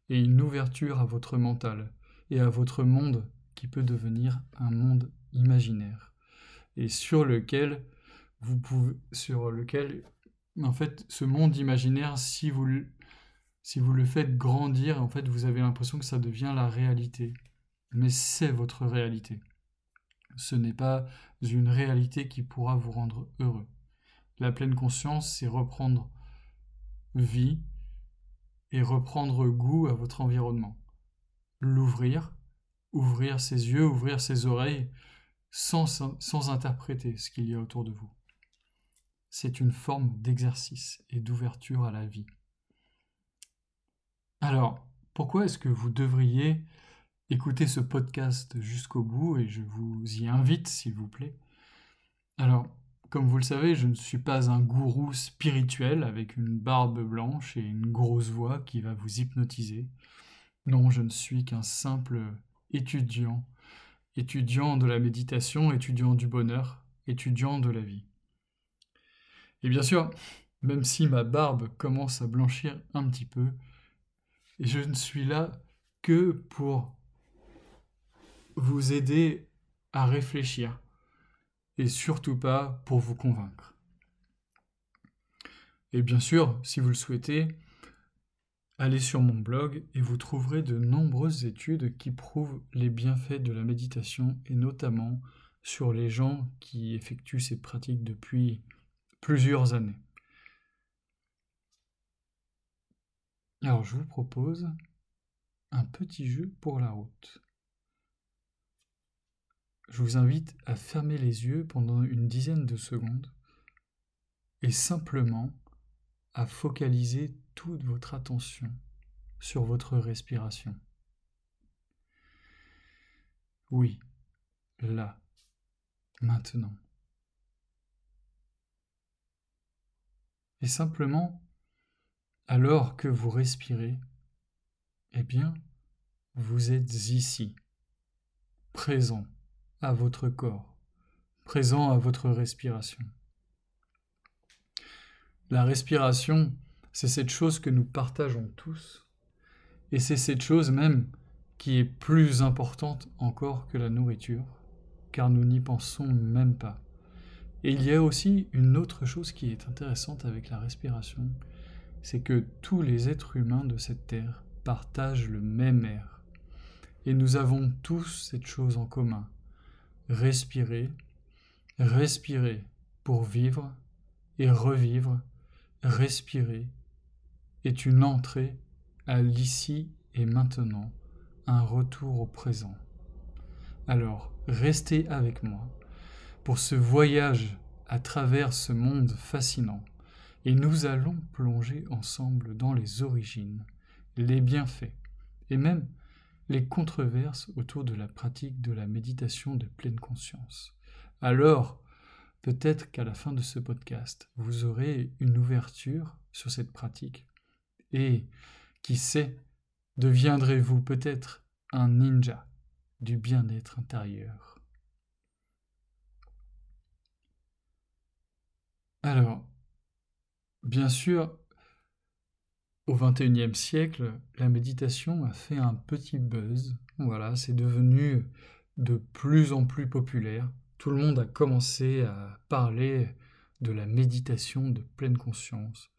et 0.10 0.20
une 0.20 0.42
ouverture 0.42 1.00
à 1.00 1.06
votre 1.06 1.38
mental 1.38 1.92
et 2.30 2.40
à 2.40 2.50
votre 2.50 2.84
monde 2.84 3.28
qui 3.56 3.68
peut 3.68 3.84
devenir 3.84 4.42
un 4.60 4.72
monde 4.72 5.12
imaginaire 5.34 6.14
et 6.78 6.88
sur 6.88 7.26
lequel 7.26 7.84
vous 8.42 8.60
pouvez 8.60 8.96
sur 9.12 9.52
lequel 9.52 10.04
en 10.62 10.74
fait 10.74 11.06
ce 11.08 11.26
monde 11.26 11.56
imaginaire 11.56 12.18
si 12.18 12.50
vous 12.50 12.66
si 13.64 13.80
vous 13.80 13.94
le 13.94 14.06
faites 14.06 14.38
grandir 14.38 15.02
en 15.02 15.10
fait 15.10 15.28
vous 15.28 15.46
avez 15.46 15.62
l'impression 15.62 15.98
que 15.98 16.06
ça 16.06 16.20
devient 16.20 16.54
la 16.56 16.70
réalité 16.70 17.34
mais 17.94 18.10
c'est 18.10 18.52
votre 18.52 18.86
réalité 18.86 19.40
ce 20.36 20.56
n'est 20.56 20.74
pas 20.74 21.06
une 21.42 21.70
réalité 21.70 22.28
qui 22.28 22.44
pourra 22.44 22.76
vous 22.76 22.92
rendre 22.92 23.28
heureux 23.40 23.68
la 24.40 24.52
pleine 24.52 24.76
conscience 24.76 25.38
c'est 25.38 25.48
reprendre 25.48 26.12
vie 27.16 27.60
et 28.72 28.84
reprendre 28.84 29.48
goût 29.48 29.88
à 29.88 29.94
votre 29.94 30.22
environnement 30.22 30.78
l'ouvrir 31.60 32.36
ouvrir 32.92 33.40
ses 33.40 33.72
yeux 33.72 33.88
ouvrir 33.88 34.22
ses 34.22 34.46
oreilles 34.46 34.92
sans, 35.54 36.50
interpréter 36.50 37.16
ce 37.18 37.30
qu'il 37.30 37.48
y 37.48 37.54
a 37.54 37.60
autour 37.60 37.84
de 37.84 37.92
vous. 37.92 38.12
C'est 39.30 39.60
une 39.60 39.72
forme 39.72 40.20
d'exercice 40.20 41.04
et 41.12 41.20
d'ouverture 41.20 41.84
à 41.84 41.92
la 41.92 42.08
vie. 42.08 42.26
Alors, 44.46 44.86
pourquoi 45.14 45.46
est-ce 45.46 45.58
que 45.58 45.70
vous 45.70 45.90
devriez 45.90 46.60
écouter 47.30 47.66
ce 47.66 47.80
podcast 47.80 48.60
jusqu'au 48.60 49.02
bout 49.02 49.38
et 49.38 49.48
je 49.48 49.62
vous 49.62 50.04
y 50.18 50.28
invite, 50.28 50.68
s'il 50.68 50.94
vous 50.94 51.08
plaît? 51.08 51.34
Alors, 52.38 52.68
comme 53.10 53.26
vous 53.26 53.38
le 53.38 53.44
savez, 53.44 53.74
je 53.74 53.88
ne 53.88 53.96
suis 53.96 54.18
pas 54.18 54.52
un 54.52 54.60
gourou 54.60 55.14
spirituel 55.14 56.04
avec 56.04 56.36
une 56.36 56.58
barbe 56.58 57.00
blanche 57.08 57.56
et 57.56 57.62
une 57.62 57.90
grosse 57.90 58.32
voix 58.32 58.60
qui 58.60 58.82
va 58.82 58.94
vous 58.94 59.22
hypnotiser. 59.22 59.88
Non, 60.66 60.90
je 60.90 61.04
ne 61.04 61.10
suis 61.10 61.46
qu'un 61.46 61.64
simple 61.64 62.20
étudiant 62.70 63.46
étudiant 64.18 64.76
de 64.76 64.86
la 64.86 65.00
méditation, 65.00 65.72
étudiant 65.72 66.16
du 66.16 66.28
bonheur, 66.28 66.84
étudiant 67.08 67.60
de 67.60 67.70
la 67.70 67.80
vie. 67.80 68.04
Et 69.64 69.70
bien 69.70 69.84
sûr, 69.84 70.10
même 70.62 70.84
si 70.84 71.08
ma 71.08 71.24
barbe 71.24 71.70
commence 71.78 72.22
à 72.22 72.28
blanchir 72.28 72.78
un 72.94 73.08
petit 73.08 73.26
peu, 73.26 73.48
je 74.60 74.80
ne 74.80 74.94
suis 74.94 75.26
là 75.26 75.52
que 76.02 76.32
pour 76.32 76.96
vous 78.56 78.94
aider 78.94 79.48
à 79.94 80.06
réfléchir 80.06 80.80
et 81.78 81.88
surtout 81.88 82.38
pas 82.38 82.82
pour 82.86 83.00
vous 83.00 83.16
convaincre. 83.16 83.76
Et 85.92 86.02
bien 86.02 86.20
sûr, 86.20 86.60
si 86.64 86.80
vous 86.80 86.90
le 86.90 86.94
souhaitez, 86.96 87.48
Allez 88.80 89.00
sur 89.00 89.22
mon 89.22 89.36
blog 89.36 89.84
et 89.94 90.02
vous 90.02 90.18
trouverez 90.18 90.64
de 90.64 90.78
nombreuses 90.78 91.46
études 91.46 91.96
qui 91.98 92.12
prouvent 92.12 92.62
les 92.74 92.90
bienfaits 92.90 93.42
de 93.42 93.54
la 93.54 93.64
méditation 93.64 94.38
et 94.48 94.56
notamment 94.56 95.22
sur 95.62 95.94
les 95.94 96.10
gens 96.10 96.50
qui 96.60 96.96
effectuent 96.96 97.40
ces 97.40 97.62
pratiques 97.62 98.04
depuis 98.04 98.62
plusieurs 99.22 99.76
années. 99.76 99.96
Alors 103.64 103.86
je 103.86 103.96
vous 103.96 104.06
propose 104.06 104.70
un 105.72 105.86
petit 105.86 106.28
jeu 106.28 106.54
pour 106.60 106.82
la 106.82 106.92
route. 106.92 107.42
Je 109.88 110.02
vous 110.02 110.18
invite 110.18 110.58
à 110.66 110.76
fermer 110.76 111.18
les 111.18 111.46
yeux 111.46 111.66
pendant 111.66 112.04
une 112.04 112.28
dizaine 112.28 112.66
de 112.66 112.76
secondes 112.76 113.32
et 114.64 114.72
simplement 114.72 115.50
à 116.34 116.46
focaliser 116.46 117.38
toute 117.56 117.84
votre 117.86 118.16
attention 118.16 118.70
sur 119.40 119.64
votre 119.64 119.98
respiration. 119.98 120.76
Oui, 123.72 123.98
là, 124.80 125.22
maintenant. 126.22 126.76
Et 130.60 130.68
simplement, 130.68 131.42
alors 132.48 132.98
que 132.98 133.08
vous 133.08 133.30
respirez, 133.30 133.98
eh 135.14 135.24
bien, 135.24 135.54
vous 136.36 136.72
êtes 136.72 136.94
ici, 137.10 137.56
présent 138.74 139.26
à 139.82 139.94
votre 139.94 140.30
corps, 140.30 140.76
présent 141.46 141.92
à 141.92 141.98
votre 141.98 142.30
respiration. 142.30 143.04
La 145.50 145.64
respiration, 145.64 146.54
c'est 146.92 147.08
cette 147.08 147.30
chose 147.30 147.60
que 147.60 147.70
nous 147.70 147.86
partageons 147.86 148.52
tous, 148.56 149.08
et 149.92 150.00
c'est 150.00 150.18
cette 150.18 150.42
chose 150.42 150.72
même 150.72 151.12
qui 151.58 151.78
est 151.78 151.86
plus 151.86 152.42
importante 152.42 153.08
encore 153.20 153.68
que 153.68 153.78
la 153.78 153.90
nourriture, 153.90 154.46
car 155.12 155.30
nous 155.30 155.46
n'y 155.46 155.62
pensons 155.62 156.08
même 156.08 156.58
pas. 156.58 156.82
Et 157.64 157.72
il 157.72 157.84
y 157.84 157.94
a 157.94 158.02
aussi 158.02 158.50
une 158.52 158.76
autre 158.76 159.06
chose 159.06 159.32
qui 159.32 159.52
est 159.52 159.70
intéressante 159.70 160.26
avec 160.26 160.50
la 160.50 160.60
respiration, 160.60 161.30
c'est 162.04 162.20
que 162.20 162.46
tous 162.62 162.82
les 162.82 163.10
êtres 163.10 163.38
humains 163.38 163.64
de 163.64 163.78
cette 163.78 164.06
terre 164.06 164.44
partagent 164.64 165.30
le 165.30 165.42
même 165.42 165.86
air. 165.86 166.22
Et 167.06 167.14
nous 167.14 167.36
avons 167.38 167.72
tous 167.82 168.30
cette 168.30 168.46
chose 168.46 168.78
en 168.78 168.86
commun. 168.86 169.28
Respirer, 170.10 170.90
respirer 171.80 172.64
pour 173.04 173.24
vivre 173.24 173.74
et 174.38 174.52
revivre, 174.52 175.20
respirer 175.82 176.68
est 177.66 177.86
une 177.86 178.04
entrée 178.04 178.56
à 179.08 179.22
l'ici 179.22 179.90
et 180.16 180.26
maintenant, 180.26 180.92
un 181.48 181.62
retour 181.62 182.20
au 182.20 182.26
présent. 182.26 182.76
Alors, 183.88 184.32
restez 184.48 185.08
avec 185.10 185.44
moi 185.44 185.68
pour 186.44 186.58
ce 186.58 186.76
voyage 186.76 187.58
à 187.88 188.00
travers 188.00 188.54
ce 188.54 188.74
monde 188.74 189.12
fascinant, 189.12 189.84
et 190.46 190.56
nous 190.56 190.86
allons 190.86 191.18
plonger 191.32 191.86
ensemble 191.90 192.56
dans 192.56 192.74
les 192.74 193.02
origines, 193.02 193.66
les 194.18 194.42
bienfaits, 194.42 194.94
et 195.50 195.58
même 195.58 195.88
les 196.50 196.68
controverses 196.68 197.50
autour 197.56 197.84
de 197.84 197.94
la 197.94 198.08
pratique 198.08 198.62
de 198.62 198.74
la 198.74 198.88
méditation 198.88 199.56
de 199.56 199.66
pleine 199.66 200.00
conscience. 200.00 200.74
Alors, 201.22 201.82
peut-être 202.42 202.92
qu'à 202.92 203.04
la 203.04 203.14
fin 203.14 203.32
de 203.32 203.42
ce 203.42 203.60
podcast, 203.60 204.30
vous 204.36 204.66
aurez 204.66 205.14
une 205.20 205.38
ouverture 205.38 206.18
sur 206.32 206.52
cette 206.52 206.74
pratique 206.74 207.26
et, 207.92 208.28
qui 208.82 208.98
sait, 208.98 209.40
deviendrez-vous 209.98 210.82
peut-être 210.82 211.46
un 211.72 211.88
ninja 211.88 212.46
du 213.00 213.18
bien-être 213.18 213.80
intérieur. 213.80 214.60
Alors, 219.04 219.46
bien 220.64 220.90
sûr, 220.90 221.38
au 222.88 222.96
XXIe 222.96 223.56
siècle, 223.56 224.14
la 224.38 224.50
méditation 224.50 225.24
a 225.26 225.32
fait 225.32 225.58
un 225.58 225.76
petit 225.76 226.20
buzz. 226.20 226.76
Voilà, 226.98 227.36
c'est 227.36 227.56
devenu 227.56 228.26
de 228.78 228.98
plus 229.14 229.54
en 229.54 229.66
plus 229.66 229.88
populaire. 229.88 230.50
Tout 230.78 230.90
le 230.90 230.98
monde 230.98 231.20
a 231.20 231.26
commencé 231.26 232.02
à 232.02 232.40
parler 232.50 233.08
de 233.62 233.72
la 233.72 233.86
méditation 233.86 234.70
de 234.70 234.82
pleine 234.98 235.18
conscience. 235.18 235.90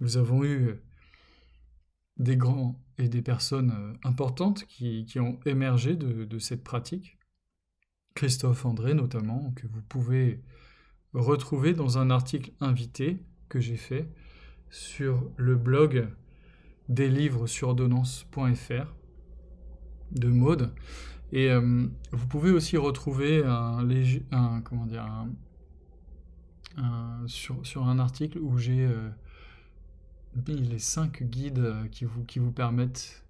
Nous 0.00 0.16
avons 0.16 0.44
eu 0.44 0.76
des 2.16 2.36
grands 2.36 2.80
et 2.98 3.08
des 3.08 3.22
personnes 3.22 3.72
euh, 3.72 4.08
importantes 4.08 4.64
qui, 4.66 5.06
ont 5.18 5.40
émergé 5.46 5.96
de, 5.96 6.38
cette 6.38 6.62
pratique. 6.62 7.18
Christophe 8.14 8.64
André 8.64 8.94
notamment, 8.94 9.52
que 9.56 9.66
vous 9.66 9.82
pouvez 9.82 10.40
retrouver 11.12 11.72
dans 11.72 11.98
un 11.98 12.10
article 12.10 12.52
invité 12.60 13.18
que 13.48 13.60
j'ai 13.60 13.76
fait 13.76 14.08
sur 14.70 15.30
le 15.36 15.56
blog 15.56 16.08
des 16.88 17.08
livres 17.08 17.46
sur 17.46 17.74
de 20.12 20.28
Maude. 20.28 20.72
Et 21.32 21.50
euh, 21.50 21.86
vous 22.12 22.26
pouvez 22.26 22.50
aussi 22.50 22.76
retrouver 22.76 23.44
un 23.44 24.60
comment 24.62 24.86
dire, 24.86 25.06
sur, 27.26 27.86
un 27.86 27.98
article 27.98 28.38
où 28.38 28.58
j'ai 28.58 28.84
euh, 28.84 29.08
les 30.46 30.78
cinq 30.78 31.22
guides 31.22 31.88
qui 31.90 32.04
vous, 32.04 32.24
qui 32.24 32.38
vous 32.38 32.52
permettent 32.52 33.24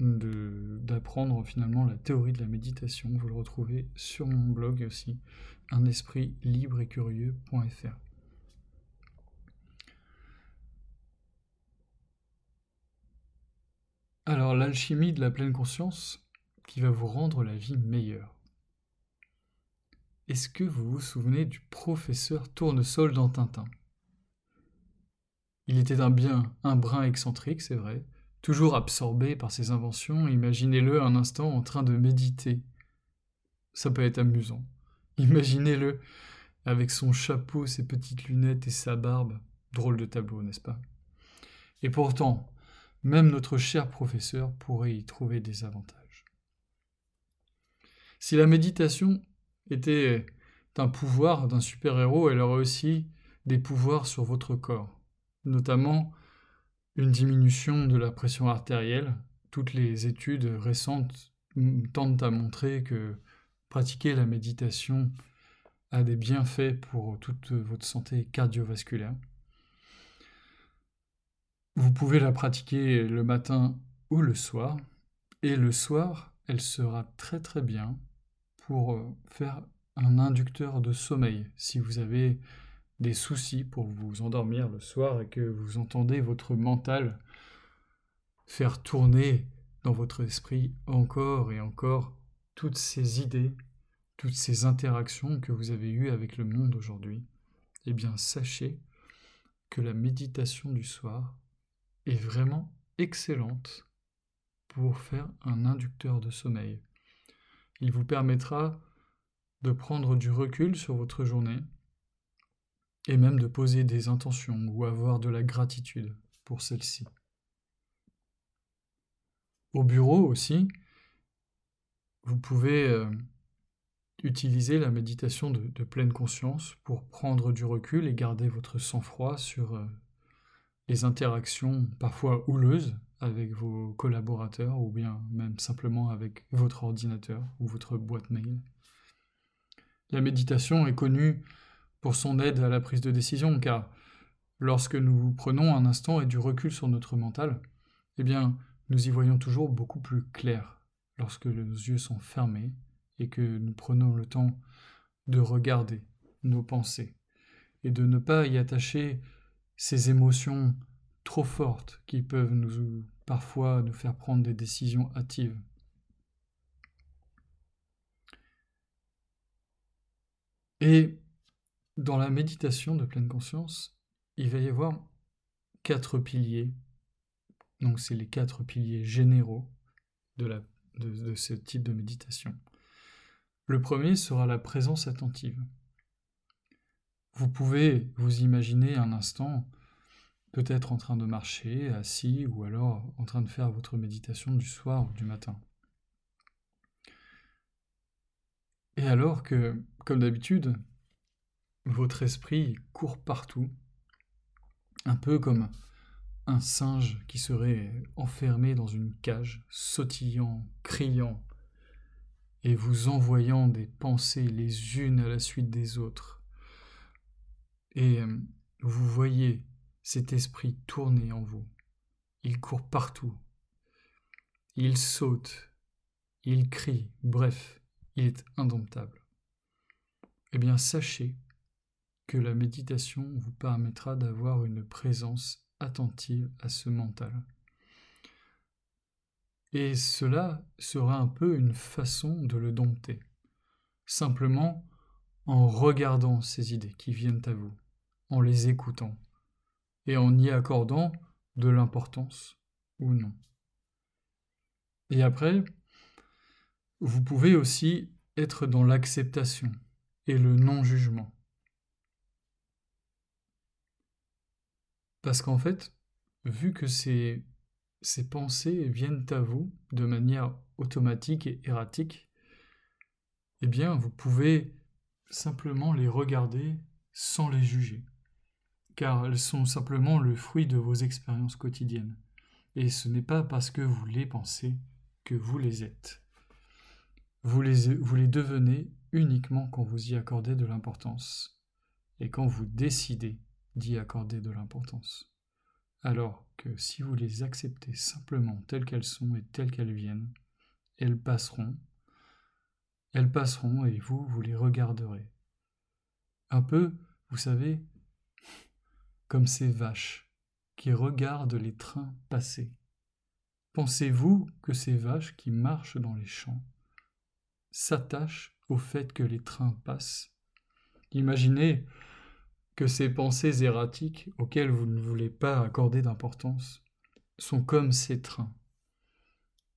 d'apprendre 0.00 1.42
finalement 1.44 1.84
la 1.84 1.96
théorie 1.96 2.32
de 2.32 2.40
la 2.40 2.46
méditation. 2.46 3.10
Vous 3.12 3.28
le 3.28 3.34
retrouvez 3.34 3.86
sur 3.96 4.26
mon 4.26 4.52
blog 4.52 4.84
aussi, 4.86 5.18
un 5.70 5.84
esprit 5.86 6.34
libre 6.44 6.80
et 6.80 6.86
curieux.fr. 6.86 8.07
Alors 14.28 14.54
l'alchimie 14.54 15.14
de 15.14 15.22
la 15.22 15.30
pleine 15.30 15.54
conscience 15.54 16.22
qui 16.66 16.82
va 16.82 16.90
vous 16.90 17.06
rendre 17.06 17.42
la 17.42 17.56
vie 17.56 17.78
meilleure. 17.78 18.36
Est-ce 20.28 20.50
que 20.50 20.64
vous 20.64 20.90
vous 20.90 21.00
souvenez 21.00 21.46
du 21.46 21.60
professeur 21.70 22.46
Tournesol 22.50 23.14
dans 23.14 23.30
Tintin? 23.30 23.64
Il 25.66 25.78
était 25.78 26.02
un 26.02 26.10
bien, 26.10 26.54
un 26.62 26.76
brin 26.76 27.04
excentrique, 27.04 27.62
c'est 27.62 27.74
vrai, 27.74 28.04
toujours 28.42 28.76
absorbé 28.76 29.34
par 29.34 29.50
ses 29.50 29.70
inventions, 29.70 30.28
imaginez-le 30.28 31.00
un 31.00 31.16
instant 31.16 31.48
en 31.48 31.62
train 31.62 31.82
de 31.82 31.96
méditer. 31.96 32.60
Ça 33.72 33.90
peut 33.90 34.04
être 34.04 34.18
amusant. 34.18 34.62
Imaginez-le 35.16 36.00
avec 36.66 36.90
son 36.90 37.14
chapeau, 37.14 37.64
ses 37.64 37.86
petites 37.86 38.24
lunettes 38.24 38.66
et 38.66 38.72
sa 38.72 38.94
barbe. 38.94 39.40
Drôle 39.72 39.96
de 39.96 40.04
tableau, 40.04 40.42
n'est-ce 40.42 40.60
pas? 40.60 40.78
Et 41.82 41.88
pourtant, 41.88 42.52
même 43.02 43.30
notre 43.30 43.58
cher 43.58 43.88
professeur 43.88 44.52
pourrait 44.54 44.94
y 44.94 45.04
trouver 45.04 45.40
des 45.40 45.64
avantages. 45.64 46.24
Si 48.18 48.36
la 48.36 48.46
méditation 48.46 49.22
était 49.70 50.26
un 50.76 50.88
pouvoir 50.88 51.48
d'un 51.48 51.60
super-héros, 51.60 52.30
elle 52.30 52.40
aurait 52.40 52.60
aussi 52.60 53.06
des 53.46 53.58
pouvoirs 53.58 54.06
sur 54.06 54.24
votre 54.24 54.54
corps, 54.54 55.00
notamment 55.44 56.12
une 56.96 57.10
diminution 57.10 57.86
de 57.86 57.96
la 57.96 58.10
pression 58.10 58.48
artérielle. 58.48 59.14
Toutes 59.50 59.72
les 59.72 60.06
études 60.06 60.44
récentes 60.44 61.32
tentent 61.92 62.22
à 62.22 62.30
montrer 62.30 62.82
que 62.82 63.16
pratiquer 63.68 64.14
la 64.14 64.26
méditation 64.26 65.10
a 65.90 66.02
des 66.02 66.16
bienfaits 66.16 66.80
pour 66.80 67.18
toute 67.18 67.52
votre 67.52 67.86
santé 67.86 68.26
cardiovasculaire. 68.30 69.14
Vous 71.78 71.92
pouvez 71.92 72.18
la 72.18 72.32
pratiquer 72.32 73.04
le 73.04 73.22
matin 73.22 73.78
ou 74.10 74.20
le 74.20 74.34
soir. 74.34 74.76
Et 75.44 75.54
le 75.54 75.70
soir, 75.70 76.34
elle 76.48 76.60
sera 76.60 77.04
très 77.16 77.38
très 77.38 77.62
bien 77.62 77.96
pour 78.66 78.94
euh, 78.94 79.16
faire 79.30 79.62
un 79.94 80.18
inducteur 80.18 80.80
de 80.80 80.92
sommeil. 80.92 81.46
Si 81.54 81.78
vous 81.78 82.00
avez 82.00 82.40
des 82.98 83.14
soucis 83.14 83.62
pour 83.62 83.86
vous 83.86 84.22
endormir 84.22 84.68
le 84.68 84.80
soir 84.80 85.20
et 85.20 85.28
que 85.28 85.40
vous 85.40 85.78
entendez 85.78 86.20
votre 86.20 86.56
mental 86.56 87.20
faire 88.44 88.82
tourner 88.82 89.46
dans 89.84 89.92
votre 89.92 90.24
esprit 90.24 90.74
encore 90.88 91.52
et 91.52 91.60
encore 91.60 92.12
toutes 92.56 92.76
ces 92.76 93.20
idées, 93.20 93.54
toutes 94.16 94.34
ces 94.34 94.64
interactions 94.64 95.38
que 95.38 95.52
vous 95.52 95.70
avez 95.70 95.92
eues 95.92 96.10
avec 96.10 96.38
le 96.38 96.44
monde 96.44 96.74
aujourd'hui, 96.74 97.22
eh 97.86 97.92
bien 97.92 98.16
sachez 98.16 98.80
que 99.70 99.80
la 99.80 99.94
méditation 99.94 100.72
du 100.72 100.82
soir 100.82 101.36
est 102.08 102.20
vraiment 102.20 102.72
excellente 102.98 103.86
pour 104.68 104.98
faire 104.98 105.28
un 105.42 105.64
inducteur 105.64 106.20
de 106.20 106.30
sommeil. 106.30 106.80
Il 107.80 107.92
vous 107.92 108.04
permettra 108.04 108.80
de 109.62 109.72
prendre 109.72 110.16
du 110.16 110.30
recul 110.30 110.76
sur 110.76 110.94
votre 110.94 111.24
journée 111.24 111.58
et 113.08 113.16
même 113.16 113.38
de 113.38 113.46
poser 113.46 113.84
des 113.84 114.08
intentions 114.08 114.66
ou 114.68 114.84
avoir 114.84 115.18
de 115.18 115.28
la 115.28 115.42
gratitude 115.42 116.14
pour 116.44 116.62
celle-ci. 116.62 117.06
Au 119.74 119.84
bureau 119.84 120.26
aussi, 120.26 120.68
vous 122.24 122.38
pouvez 122.38 122.88
euh, 122.88 123.10
utiliser 124.22 124.78
la 124.78 124.90
méditation 124.90 125.50
de, 125.50 125.84
pleine 125.84 126.12
conscience 126.12 126.76
pour 126.84 127.06
prendre 127.08 127.52
du 127.52 127.64
recul 127.64 128.06
et 128.06 128.14
garder 128.14 128.48
votre 128.48 128.78
sang-froid 128.78 129.38
sur 129.38 129.74
euh, 129.74 129.86
les 130.88 131.04
interactions 131.04 131.86
parfois 131.98 132.48
houleuses 132.48 132.96
avec 133.20 133.52
vos 133.52 133.92
collaborateurs 133.94 134.78
ou 134.80 134.90
bien 134.90 135.20
même 135.30 135.58
simplement 135.58 136.08
avec 136.10 136.44
votre 136.50 136.84
ordinateur 136.84 137.42
ou 137.58 137.66
votre 137.66 137.98
boîte 137.98 138.30
mail. 138.30 138.60
La 140.10 140.20
méditation 140.20 140.86
est 140.86 140.94
connue 140.94 141.42
pour 142.00 142.16
son 142.16 142.38
aide 142.38 142.60
à 142.60 142.68
la 142.68 142.80
prise 142.80 143.00
de 143.00 143.10
décision 143.10 143.60
car 143.60 143.90
lorsque 144.58 144.94
nous 144.94 145.32
prenons 145.32 145.74
un 145.74 145.84
instant 145.84 146.20
et 146.20 146.26
du 146.26 146.38
recul 146.38 146.72
sur 146.72 146.88
notre 146.88 147.16
mental, 147.16 147.60
eh 148.16 148.24
bien, 148.24 148.56
nous 148.88 149.06
y 149.06 149.10
voyons 149.10 149.38
toujours 149.38 149.68
beaucoup 149.68 150.00
plus 150.00 150.24
clair 150.30 150.80
lorsque 151.18 151.46
nos 151.46 151.74
yeux 151.74 151.98
sont 151.98 152.18
fermés 152.18 152.72
et 153.18 153.28
que 153.28 153.42
nous 153.42 153.74
prenons 153.74 154.14
le 154.14 154.24
temps 154.24 154.58
de 155.26 155.40
regarder 155.40 156.02
nos 156.42 156.62
pensées 156.62 157.14
et 157.84 157.90
de 157.90 158.06
ne 158.06 158.18
pas 158.18 158.46
y 158.46 158.56
attacher 158.56 159.20
ces 159.78 160.10
émotions 160.10 160.74
trop 161.22 161.44
fortes 161.44 162.02
qui 162.06 162.20
peuvent 162.20 162.52
nous 162.52 163.06
parfois 163.24 163.80
nous 163.82 163.92
faire 163.92 164.16
prendre 164.16 164.42
des 164.42 164.52
décisions 164.52 165.10
hâtives. 165.14 165.56
Et 170.80 171.18
dans 171.96 172.16
la 172.16 172.28
méditation 172.28 172.96
de 172.96 173.04
pleine 173.04 173.28
conscience, 173.28 173.96
il 174.36 174.50
va 174.50 174.58
y 174.58 174.68
avoir 174.68 174.98
quatre 175.84 176.18
piliers. 176.18 176.72
Donc 177.80 178.00
c'est 178.00 178.14
les 178.16 178.26
quatre 178.26 178.64
piliers 178.64 179.04
généraux 179.04 179.70
de, 180.38 180.64
ce 181.36 181.54
type 181.54 181.84
de 181.84 181.92
méditation. 181.92 182.52
Le 183.66 183.80
premier 183.80 184.16
sera 184.16 184.46
la 184.46 184.58
présence 184.58 185.06
attentive. 185.06 185.62
Vous 187.38 187.48
pouvez 187.48 188.10
vous 188.16 188.40
imaginer 188.40 188.96
un 188.96 189.12
instant, 189.12 189.64
peut-être 190.50 190.90
en 190.90 190.96
train 190.96 191.16
de 191.16 191.24
marcher, 191.24 191.88
assis, 191.90 192.46
ou 192.46 192.64
alors 192.64 193.14
en 193.16 193.24
train 193.24 193.42
de 193.42 193.48
faire 193.48 193.70
votre 193.70 193.96
méditation 193.96 194.56
du 194.56 194.66
soir 194.66 195.08
ou 195.08 195.12
du 195.12 195.22
matin. 195.22 195.56
Et 198.96 199.06
alors 199.06 199.44
que, 199.44 199.80
comme 200.04 200.18
d'habitude, 200.18 200.76
votre 201.84 202.24
esprit 202.24 202.74
court 202.92 203.18
partout, 203.18 203.70
un 205.04 205.14
peu 205.14 205.38
comme 205.38 205.68
un 206.48 206.58
singe 206.58 207.24
qui 207.28 207.38
serait 207.38 208.02
enfermé 208.16 208.74
dans 208.74 208.88
une 208.88 209.14
cage, 209.22 209.64
sautillant, 209.70 210.66
criant, 210.82 211.40
et 212.64 212.74
vous 212.74 213.06
envoyant 213.06 213.68
des 213.68 213.86
pensées 213.86 214.48
les 214.48 214.98
unes 214.98 215.20
à 215.20 215.28
la 215.28 215.38
suite 215.38 215.70
des 215.70 215.98
autres, 215.98 216.37
et 217.98 218.20
euh, 218.20 218.38
vous 218.82 219.08
voyez 219.08 219.64
cet 220.04 220.32
esprit 220.32 220.76
tourner 220.86 221.32
en 221.32 221.42
vous. 221.42 221.66
Il 222.44 222.60
court 222.60 222.88
partout. 222.88 223.36
Il 224.76 224.96
saute. 224.96 225.72
Il 226.44 226.70
crie. 226.70 227.10
Bref, 227.24 227.80
il 228.14 228.26
est 228.26 228.44
indomptable. 228.56 229.20
Eh 230.52 230.58
bien, 230.58 230.78
sachez 230.78 231.34
que 232.28 232.38
la 232.38 232.54
méditation 232.54 233.28
vous 233.34 233.50
permettra 233.50 234.14
d'avoir 234.14 234.64
une 234.64 234.84
présence 234.84 235.66
attentive 235.80 236.48
à 236.60 236.68
ce 236.68 236.90
mental. 236.90 237.44
Et 239.72 239.96
cela 239.96 240.64
sera 240.78 241.18
un 241.18 241.26
peu 241.26 241.56
une 241.56 241.74
façon 241.74 242.42
de 242.42 242.56
le 242.58 242.70
dompter, 242.70 243.18
simplement 244.06 244.86
en 245.46 245.66
regardant 245.66 246.40
ces 246.40 246.74
idées 246.74 246.94
qui 246.96 247.12
viennent 247.12 247.42
à 247.46 247.52
vous 247.52 247.76
en 248.30 248.40
les 248.40 248.68
écoutant 248.68 249.16
et 250.06 250.16
en 250.16 250.36
y 250.38 250.50
accordant 250.50 251.12
de 251.56 251.68
l'importance 251.68 252.58
ou 252.98 253.12
non. 253.12 253.32
Et 255.10 255.22
après, 255.22 255.64
vous 257.00 257.22
pouvez 257.22 257.54
aussi 257.54 258.12
être 258.36 258.66
dans 258.66 258.84
l'acceptation 258.84 259.70
et 260.26 260.36
le 260.38 260.54
non-jugement. 260.54 261.34
Parce 265.22 265.42
qu'en 265.42 265.58
fait, 265.58 265.94
vu 266.44 266.72
que 266.72 266.86
ces, 266.86 267.44
pensées 268.30 268.88
viennent 268.88 269.26
à 269.30 269.40
vous 269.40 269.72
de 269.92 270.04
manière 270.04 270.56
automatique 270.76 271.46
et 271.46 271.60
erratique, 271.64 272.28
eh 273.60 273.66
bien, 273.66 273.94
vous 273.94 274.10
pouvez 274.10 274.74
simplement 275.30 275.92
les 275.92 276.08
regarder 276.08 276.76
sans 277.12 277.48
les 277.48 277.62
juger 277.62 278.04
car 278.98 279.26
elles 279.26 279.38
sont 279.38 279.64
simplement 279.64 280.18
le 280.18 280.34
fruit 280.34 280.66
de 280.66 280.76
vos 280.76 280.92
expériences 280.92 281.54
quotidiennes. 281.54 282.16
Et 282.74 282.90
ce 282.90 283.08
n'est 283.08 283.22
pas 283.22 283.44
parce 283.44 283.70
que 283.70 283.80
vous 283.80 284.06
les 284.06 284.26
pensez 284.26 284.74
que 285.22 285.36
vous 285.36 285.56
les 285.56 285.84
êtes. 285.84 286.20
Vous 287.44 287.62
les, 287.62 288.26
devenez 288.26 288.90
uniquement 289.12 289.68
quand 289.68 289.84
vous 289.84 290.10
y 290.10 290.16
accordez 290.16 290.56
de 290.56 290.66
l'importance 290.66 291.60
et 292.18 292.28
quand 292.28 292.48
vous 292.48 292.64
décidez 292.64 293.40
d'y 293.76 293.98
accorder 293.98 294.40
de 294.40 294.50
l'importance. 294.50 295.30
Alors 296.02 296.44
que 296.56 296.76
si 296.76 297.02
vous 297.02 297.14
les 297.14 297.44
acceptez 297.44 297.94
simplement 297.94 298.64
telles 298.66 298.84
qu'elles 298.84 299.04
sont 299.04 299.36
et 299.36 299.44
telles 299.52 299.70
qu'elles 299.70 299.94
viennent, 299.94 300.32
elles 300.96 301.20
passeront, 301.20 301.76
elles 303.12 303.30
passeront 303.30 303.84
et 303.84 304.00
vous, 304.00 304.24
vous 304.24 304.40
les 304.40 304.56
regarderez. 304.56 305.30
Un 306.50 306.62
peu, 306.62 306.96
vous 307.30 307.36
savez, 307.36 307.80
comme 309.28 309.46
ces 309.46 309.70
vaches 309.70 310.28
qui 310.76 310.92
regardent 310.92 311.54
les 311.54 311.74
trains 311.74 312.14
passer. 312.28 312.72
Pensez-vous 313.72 314.48
que 314.62 314.72
ces 314.72 314.96
vaches 314.96 315.36
qui 315.36 315.50
marchent 315.50 315.98
dans 315.98 316.14
les 316.14 316.26
champs 316.26 316.64
s'attachent 317.70 318.56
au 318.68 318.78
fait 318.78 319.12
que 319.12 319.22
les 319.22 319.40
trains 319.40 319.78
passent? 319.84 320.32
Imaginez 321.12 321.86
que 322.74 322.86
ces 322.86 323.10
pensées 323.10 323.64
erratiques 323.64 324.30
auxquelles 324.38 324.70
vous 324.70 324.86
ne 324.86 325.00
voulez 325.00 325.30
pas 325.30 325.60
accorder 325.60 326.02
d'importance 326.02 326.82
sont 327.38 327.62
comme 327.62 327.92
ces 327.92 328.20
trains. 328.20 328.52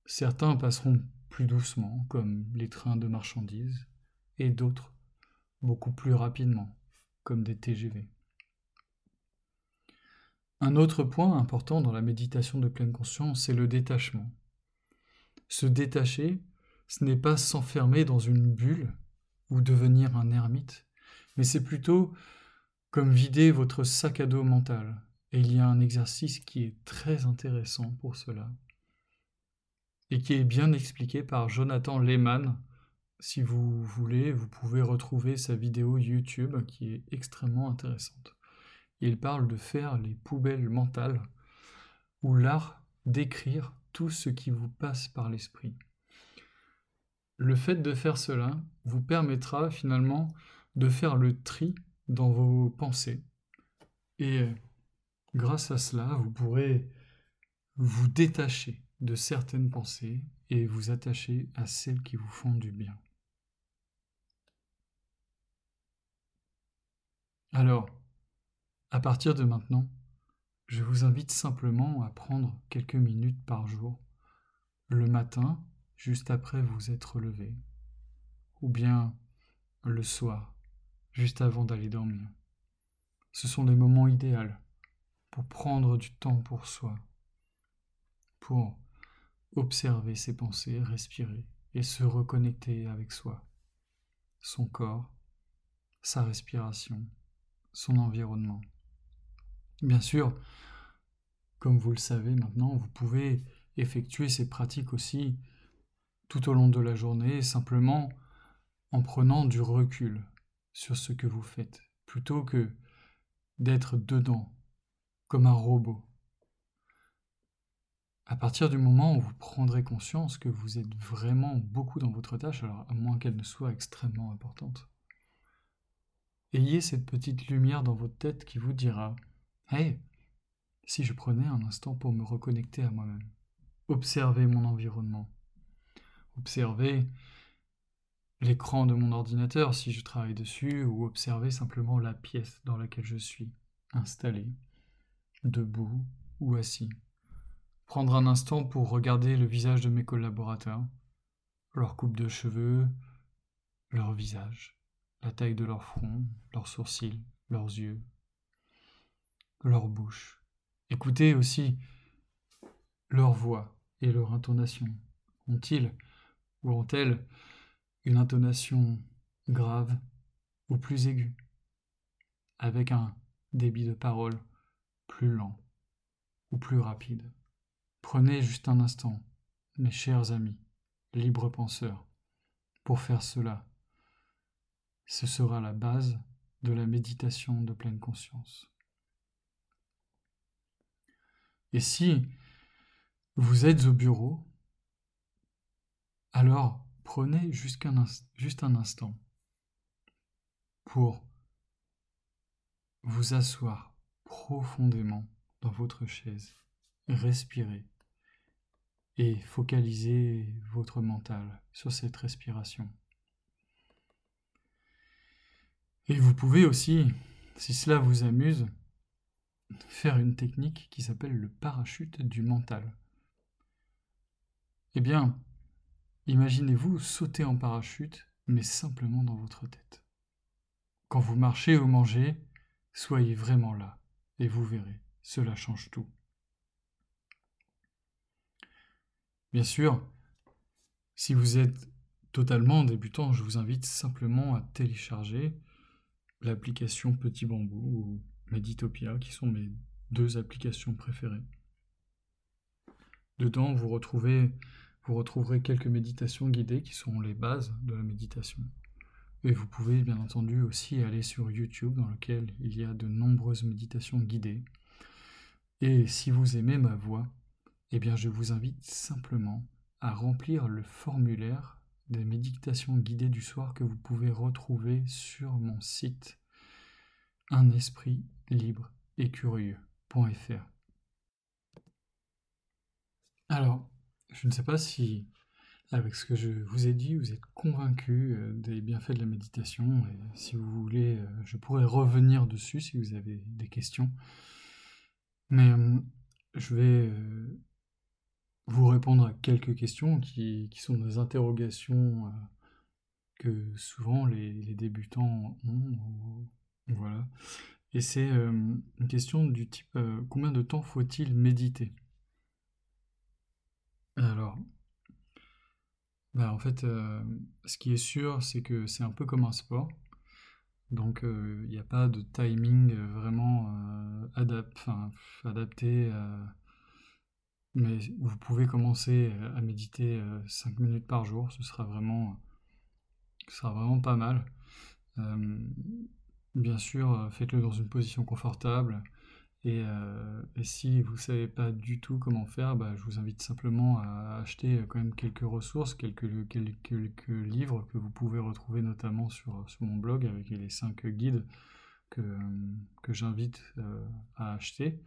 Certains 0.06 0.56
passeront 0.56 1.00
plus 1.28 1.46
doucement, 1.46 2.04
comme 2.08 2.46
les 2.54 2.68
trains 2.68 2.96
de 2.96 3.08
marchandises, 3.08 3.86
et 4.38 4.50
d'autres 4.50 4.92
beaucoup 5.62 5.92
plus 5.92 6.12
rapidement, 6.12 6.76
comme 7.24 7.42
des 7.42 7.56
TGV. 7.56 8.11
Un 10.64 10.76
autre 10.76 11.02
point 11.02 11.36
important 11.36 11.80
dans 11.80 11.90
la 11.90 12.02
méditation 12.02 12.60
de 12.60 12.68
pleine 12.68 12.92
conscience, 12.92 13.46
c'est 13.46 13.52
le 13.52 13.66
détachement. 13.66 14.30
Se 15.48 15.66
détacher, 15.66 16.40
ce 16.86 17.04
n'est 17.04 17.16
pas 17.16 17.36
s'enfermer 17.36 18.04
dans 18.04 18.20
une 18.20 18.54
bulle 18.54 18.94
ou 19.50 19.60
devenir 19.60 20.16
un 20.16 20.30
ermite, 20.30 20.86
mais 21.36 21.42
c'est 21.42 21.64
plutôt 21.64 22.12
comme 22.92 23.10
vider 23.10 23.50
votre 23.50 23.82
sac 23.82 24.20
à 24.20 24.26
dos 24.26 24.44
mental. 24.44 25.02
Et 25.32 25.40
il 25.40 25.52
y 25.52 25.58
a 25.58 25.66
un 25.66 25.80
exercice 25.80 26.38
qui 26.38 26.62
est 26.62 26.76
très 26.84 27.26
intéressant 27.26 27.90
pour 28.00 28.14
cela, 28.14 28.48
et 30.10 30.20
qui 30.20 30.34
est 30.34 30.44
bien 30.44 30.72
expliqué 30.72 31.24
par 31.24 31.48
Jonathan 31.48 31.98
Lehman. 31.98 32.56
Si 33.18 33.42
vous 33.42 33.82
voulez, 33.82 34.30
vous 34.30 34.46
pouvez 34.46 34.80
retrouver 34.80 35.36
sa 35.36 35.56
vidéo 35.56 35.98
YouTube 35.98 36.64
qui 36.66 36.94
est 36.94 37.02
extrêmement 37.10 37.68
intéressante. 37.68 38.36
Il 39.02 39.18
parle 39.18 39.48
de 39.48 39.56
faire 39.56 39.98
les 39.98 40.14
poubelles 40.14 40.68
mentales, 40.68 41.20
ou 42.22 42.36
l'art 42.36 42.84
d'écrire 43.04 43.74
tout 43.92 44.10
ce 44.10 44.30
qui 44.30 44.52
vous 44.52 44.68
passe 44.68 45.08
par 45.08 45.28
l'esprit. 45.28 45.74
Le 47.36 47.56
fait 47.56 47.74
de 47.74 47.94
faire 47.94 48.16
cela 48.16 48.52
vous 48.84 49.02
permettra 49.02 49.70
finalement 49.70 50.32
de 50.76 50.88
faire 50.88 51.16
le 51.16 51.42
tri 51.42 51.74
dans 52.06 52.30
vos 52.30 52.70
pensées. 52.70 53.24
Et 54.20 54.42
euh, 54.42 54.54
grâce 55.34 55.72
à 55.72 55.78
cela, 55.78 56.06
vous 56.22 56.30
pourrez 56.30 56.88
vous 57.74 58.06
détacher 58.06 58.84
de 59.00 59.16
certaines 59.16 59.68
pensées 59.68 60.22
et 60.48 60.64
vous 60.64 60.92
attacher 60.92 61.50
à 61.56 61.66
celles 61.66 62.04
qui 62.04 62.14
vous 62.14 62.28
font 62.28 62.54
du 62.54 62.70
bien. 62.70 62.96
Alors, 67.52 67.88
à 68.92 69.00
partir 69.00 69.34
de 69.34 69.42
maintenant, 69.42 69.88
je 70.66 70.84
vous 70.84 71.04
invite 71.04 71.30
simplement 71.30 72.02
à 72.02 72.10
prendre 72.10 72.60
quelques 72.68 72.94
minutes 72.94 73.42
par 73.46 73.66
jour, 73.66 73.98
le 74.88 75.06
matin, 75.06 75.64
juste 75.96 76.30
après 76.30 76.60
vous 76.60 76.90
être 76.90 77.18
levé, 77.18 77.56
ou 78.60 78.68
bien 78.68 79.16
le 79.82 80.02
soir, 80.02 80.54
juste 81.10 81.40
avant 81.40 81.64
d'aller 81.64 81.88
dormir. 81.88 82.28
Ce 83.32 83.48
sont 83.48 83.64
des 83.64 83.74
moments 83.74 84.08
idéaux 84.08 84.50
pour 85.30 85.48
prendre 85.48 85.96
du 85.96 86.14
temps 86.16 86.42
pour 86.42 86.66
soi, 86.66 86.94
pour 88.40 88.78
observer 89.56 90.16
ses 90.16 90.36
pensées, 90.36 90.82
respirer 90.82 91.46
et 91.72 91.82
se 91.82 92.04
reconnecter 92.04 92.86
avec 92.88 93.10
soi, 93.10 93.42
son 94.42 94.66
corps, 94.66 95.10
sa 96.02 96.22
respiration, 96.24 97.08
son 97.72 97.96
environnement. 97.96 98.60
Bien 99.82 100.00
sûr, 100.00 100.32
comme 101.58 101.76
vous 101.76 101.90
le 101.90 101.96
savez 101.96 102.36
maintenant, 102.36 102.76
vous 102.76 102.86
pouvez 102.86 103.42
effectuer 103.76 104.28
ces 104.28 104.48
pratiques 104.48 104.92
aussi 104.92 105.36
tout 106.28 106.48
au 106.48 106.54
long 106.54 106.68
de 106.68 106.78
la 106.78 106.94
journée, 106.94 107.42
simplement 107.42 108.08
en 108.92 109.02
prenant 109.02 109.44
du 109.44 109.60
recul 109.60 110.24
sur 110.72 110.96
ce 110.96 111.12
que 111.12 111.26
vous 111.26 111.42
faites, 111.42 111.82
plutôt 112.06 112.44
que 112.44 112.70
d'être 113.58 113.96
dedans, 113.96 114.52
comme 115.26 115.46
un 115.46 115.52
robot. 115.52 116.00
À 118.26 118.36
partir 118.36 118.70
du 118.70 118.78
moment 118.78 119.16
où 119.16 119.20
vous 119.20 119.34
prendrez 119.34 119.82
conscience 119.82 120.38
que 120.38 120.48
vous 120.48 120.78
êtes 120.78 120.94
vraiment 120.94 121.56
beaucoup 121.56 121.98
dans 121.98 122.10
votre 122.10 122.38
tâche, 122.38 122.62
alors 122.62 122.86
à 122.88 122.94
moins 122.94 123.18
qu'elle 123.18 123.36
ne 123.36 123.42
soit 123.42 123.72
extrêmement 123.72 124.30
importante, 124.30 124.88
ayez 126.52 126.80
cette 126.80 127.04
petite 127.04 127.48
lumière 127.48 127.82
dans 127.82 127.94
votre 127.94 128.16
tête 128.16 128.44
qui 128.44 128.58
vous 128.58 128.72
dira 128.72 129.16
Hey, 129.74 129.98
si 130.84 131.02
je 131.02 131.14
prenais 131.14 131.46
un 131.46 131.62
instant 131.62 131.94
pour 131.94 132.12
me 132.12 132.22
reconnecter 132.22 132.82
à 132.82 132.90
moi-même, 132.90 133.26
observer 133.88 134.46
mon 134.46 134.66
environnement, 134.66 135.32
observer 136.36 137.08
l'écran 138.42 138.84
de 138.84 138.92
mon 138.92 139.12
ordinateur 139.12 139.74
si 139.74 139.90
je 139.90 140.04
travaille 140.04 140.34
dessus, 140.34 140.84
ou 140.84 141.06
observer 141.06 141.50
simplement 141.50 141.98
la 141.98 142.12
pièce 142.12 142.60
dans 142.66 142.76
laquelle 142.76 143.06
je 143.06 143.16
suis 143.16 143.50
installé, 143.94 144.46
debout 145.42 146.04
ou 146.38 146.54
assis. 146.56 146.90
Prendre 147.86 148.14
un 148.14 148.26
instant 148.26 148.64
pour 148.64 148.90
regarder 148.90 149.38
le 149.38 149.46
visage 149.46 149.80
de 149.80 149.88
mes 149.88 150.04
collaborateurs, 150.04 150.84
leur 151.74 151.96
coupe 151.96 152.18
de 152.18 152.28
cheveux, 152.28 152.86
leur 153.88 154.12
visage, 154.12 154.76
la 155.22 155.30
taille 155.30 155.54
de 155.54 155.64
leur 155.64 155.82
front, 155.82 156.26
leurs 156.52 156.68
sourcils, 156.68 157.24
leurs 157.48 157.78
yeux, 157.78 158.02
leur 159.62 159.88
bouche. 159.88 160.42
Écoutez 160.90 161.34
aussi 161.34 161.78
leur 163.10 163.32
voix 163.32 163.76
et 164.00 164.10
leur 164.10 164.32
intonation. 164.32 164.86
Ont-ils 165.48 165.92
ou 166.62 166.72
ont-elles 166.72 167.24
une 168.04 168.16
intonation 168.16 168.98
grave 169.48 169.96
ou 170.68 170.76
plus 170.78 171.06
aiguë, 171.06 171.36
avec 172.58 172.92
un 172.92 173.14
débit 173.52 173.84
de 173.84 173.94
parole 173.94 174.38
plus 175.06 175.28
lent 175.28 175.58
ou 176.50 176.58
plus 176.58 176.78
rapide. 176.78 177.22
Prenez 178.00 178.42
juste 178.42 178.68
un 178.68 178.80
instant, 178.80 179.22
mes 179.76 179.90
chers 179.90 180.32
amis, 180.32 180.58
libres 181.14 181.48
penseurs, 181.48 182.06
pour 182.84 183.00
faire 183.00 183.22
cela. 183.22 183.64
Ce 185.06 185.26
sera 185.26 185.60
la 185.60 185.72
base 185.72 186.18
de 186.62 186.72
la 186.72 186.86
méditation 186.86 187.60
de 187.60 187.72
pleine 187.72 187.98
conscience. 187.98 188.71
Et 191.72 191.80
si 191.80 192.22
vous 193.36 193.66
êtes 193.66 193.86
au 193.86 193.92
bureau, 193.92 194.44
alors 196.32 196.82
Prenez 197.04 197.52
juste 197.52 197.84
un, 198.64 198.74
instant 198.74 199.14
pour 200.84 201.22
vous 203.02 203.34
asseoir 203.34 203.94
profondément 204.24 205.28
dans 205.60 205.70
votre 205.70 206.06
chaise, 206.06 206.54
respirer 207.08 207.84
et 209.18 209.36
focaliser 209.40 210.48
votre 210.72 211.02
mental 211.02 211.60
sur 211.72 211.92
cette 211.92 212.16
respiration. 212.16 212.88
Et 216.08 216.18
vous 216.18 216.34
pouvez 216.34 216.64
aussi, 216.64 217.12
si 217.56 217.74
cela 217.74 217.98
vous 217.98 218.22
amuse, 218.22 218.66
faire 219.88 220.18
une 220.18 220.36
technique 220.36 220.88
qui 220.90 221.02
s'appelle 221.02 221.36
le 221.36 221.48
parachute 221.48 222.22
du 222.22 222.42
mental. 222.42 222.92
Eh 224.94 225.00
bien, 225.00 225.36
Imaginez-vous 226.28 227.00
sauter 227.00 227.42
en 227.42 227.56
parachute, 227.56 228.28
mais 228.46 228.62
simplement 228.62 229.24
dans 229.24 229.34
votre 229.34 229.66
tête. 229.66 230.04
Quand 231.08 231.18
vous 231.18 231.34
marchez 231.34 231.76
ou 231.76 231.86
mangez, 231.88 232.36
soyez 232.92 233.34
vraiment 233.34 233.74
là, 233.74 233.98
et 234.38 234.46
vous 234.46 234.64
verrez, 234.64 235.00
cela 235.22 235.56
change 235.56 235.90
tout. 235.90 236.08
Bien 239.52 239.64
sûr, 239.64 240.08
si 241.16 241.34
vous 241.34 241.58
êtes 241.58 241.90
totalement 242.30 242.84
débutant, 242.84 243.32
je 243.32 243.42
vous 243.42 243.58
invite 243.58 243.84
simplement 243.84 244.54
à 244.54 244.62
télécharger 244.74 245.52
l'application 246.40 247.14
Petit 247.14 247.46
Bambou 247.46 247.76
ou 247.76 248.22
Meditopia, 248.52 249.18
qui 249.18 249.32
sont 249.32 249.46
mes 249.46 249.72
deux 250.10 250.36
applications 250.38 250.94
préférées. 250.94 251.42
Dedans, 253.38 253.74
vous 253.74 253.88
retrouvez 253.88 254.52
vous 255.04 255.14
retrouverez 255.14 255.60
quelques 255.60 255.88
méditations 255.88 256.48
guidées 256.48 256.82
qui 256.82 256.94
sont 256.94 257.20
les 257.20 257.34
bases 257.34 257.74
de 257.82 257.94
la 257.94 258.04
méditation. 258.04 258.62
Et 259.42 259.50
vous 259.50 259.66
pouvez 259.66 260.02
bien 260.02 260.16
entendu 260.18 260.62
aussi 260.62 261.02
aller 261.02 261.22
sur 261.22 261.50
YouTube 261.50 261.96
dans 261.96 262.06
lequel 262.06 262.54
il 262.60 262.78
y 262.78 262.84
a 262.84 262.94
de 262.94 263.08
nombreuses 263.08 263.64
méditations 263.64 264.20
guidées. 264.20 264.62
Et 265.80 266.06
si 266.06 266.30
vous 266.30 266.56
aimez 266.56 266.78
ma 266.78 266.94
voix, 266.94 267.26
eh 267.90 267.98
bien 267.98 268.14
je 268.14 268.28
vous 268.28 268.52
invite 268.52 268.84
simplement 268.84 269.66
à 270.00 270.14
remplir 270.14 270.68
le 270.68 270.84
formulaire 270.84 271.82
des 272.08 272.24
méditations 272.24 272.96
guidées 272.96 273.28
du 273.28 273.40
soir 273.40 273.74
que 273.74 273.82
vous 273.82 273.96
pouvez 273.96 274.30
retrouver 274.30 275.02
sur 275.06 275.50
mon 275.54 275.80
site 275.80 276.38
un 277.52 277.70
esprit 277.70 278.24
libre 278.50 278.92
et 279.18 279.30
curieux.fr. 279.30 280.66
Alors, 283.48 283.88
je 284.32 284.48
ne 284.48 284.52
sais 284.52 284.64
pas 284.64 284.78
si 284.78 285.28
avec 285.92 286.14
ce 286.14 286.24
que 286.24 286.34
je 286.34 286.48
vous 286.48 286.86
ai 286.86 286.94
dit, 286.94 287.16
vous 287.16 287.32
êtes 287.32 287.44
convaincu 287.54 288.34
euh, 288.34 288.52
des 288.54 288.80
bienfaits 288.80 289.12
de 289.12 289.20
la 289.20 289.26
méditation. 289.26 290.02
Si 290.34 290.56
vous 290.56 290.70
voulez, 290.82 291.18
euh, 291.18 291.26
je 291.44 291.58
pourrais 291.58 291.84
revenir 291.84 292.46
dessus 292.46 292.80
si 292.80 292.96
vous 292.96 293.12
avez 293.12 293.42
des 293.44 293.68
questions. 293.68 294.10
Mais 295.50 295.68
euh, 295.70 295.98
je 296.54 296.74
vais 296.74 297.12
vous 298.66 298.86
répondre 298.86 299.26
à 299.26 299.34
quelques 299.34 299.74
questions 299.74 300.18
qui, 300.18 300.70
sont 300.76 300.96
des 300.96 301.18
interrogations 301.18 302.32
que 303.38 303.76
souvent 303.76 304.24
les, 304.24 304.74
débutants 304.74 305.58
ont. 305.64 306.48
Voilà. 306.88 307.26
Et 307.94 308.00
c'est 308.00 308.28
une 308.28 308.82
question 309.08 309.44
du 309.44 309.68
type 309.68 309.98
combien 310.30 310.50
de 310.50 310.62
temps 310.62 310.82
faut-il 310.82 311.34
méditer? 311.34 311.92
Alors, 314.16 314.58
bah, 316.34 316.52
en 316.52 316.58
fait, 316.58 316.84
euh, 316.84 317.22
ce 317.66 317.76
qui 317.78 317.92
est 317.92 317.96
sûr, 317.98 318.42
c'est 318.42 318.62
que 318.62 318.86
c'est 318.86 319.04
un 319.04 319.10
peu 319.10 319.26
comme 319.26 319.44
un 319.44 319.52
sport. 319.52 319.88
Donc, 320.90 321.24
euh, 321.24 321.62
il 321.64 321.70
n'y 321.70 321.78
a 321.78 321.84
pas 321.84 322.08
de 322.08 322.22
timing 322.22 322.92
euh, 322.92 323.06
vraiment 323.14 323.68
adapté. 325.44 326.10
mais 327.74 327.98
vous 328.20 328.36
pouvez 328.38 328.66
commencer 328.66 329.32
à 329.56 329.60
méditer 329.60 330.20
5 330.46 330.78
minutes 330.78 331.06
par 331.06 331.24
jour. 331.24 331.50
Ce 331.52 331.62
sera 331.62 331.84
vraiment, 331.84 332.36
ce 333.48 333.56
sera 333.56 333.72
vraiment 333.72 334.00
pas 334.00 334.16
mal. 334.16 334.44
Bien 336.54 336.78
sûr, 336.78 337.28
faites-le 337.32 337.60
dans 337.60 337.72
une 337.72 337.88
position 337.88 338.24
confortable. 338.24 339.02
Euh, 339.64 340.42
et, 340.56 340.64
si 340.64 341.02
vous 341.02 341.12
ne 341.12 341.18
savez 341.18 341.46
pas 341.46 341.70
du 341.70 342.00
tout 342.00 342.18
comment 342.18 342.46
faire, 342.46 342.74
bah, 342.74 342.94
je 342.96 343.02
vous 343.04 343.18
invite 343.20 343.40
simplement 343.42 343.98
à 344.00 344.40
acheter 344.42 344.78
euh, 344.78 344.86
quand 344.86 344.98
même 344.98 345.14
quelques 345.14 345.44
ressources, 345.44 345.94
quelques, 345.94 346.48
quelques, 346.48 347.28
livres 347.28 347.86
que 347.92 347.98
vous 347.98 348.10
pouvez 348.10 348.40
retrouver 348.40 348.82
notamment 348.82 349.28
sur, 349.30 349.64
sur 349.68 349.82
mon 349.82 349.96
blog 349.96 350.26
avec 350.26 350.50
les 350.50 350.68
5 350.68 351.06
guides 351.06 351.44
que, 352.10 352.22
que 353.02 353.12
j'invite 353.12 353.62
euh, 353.78 354.04
à 354.36 354.54
acheter 354.54 354.98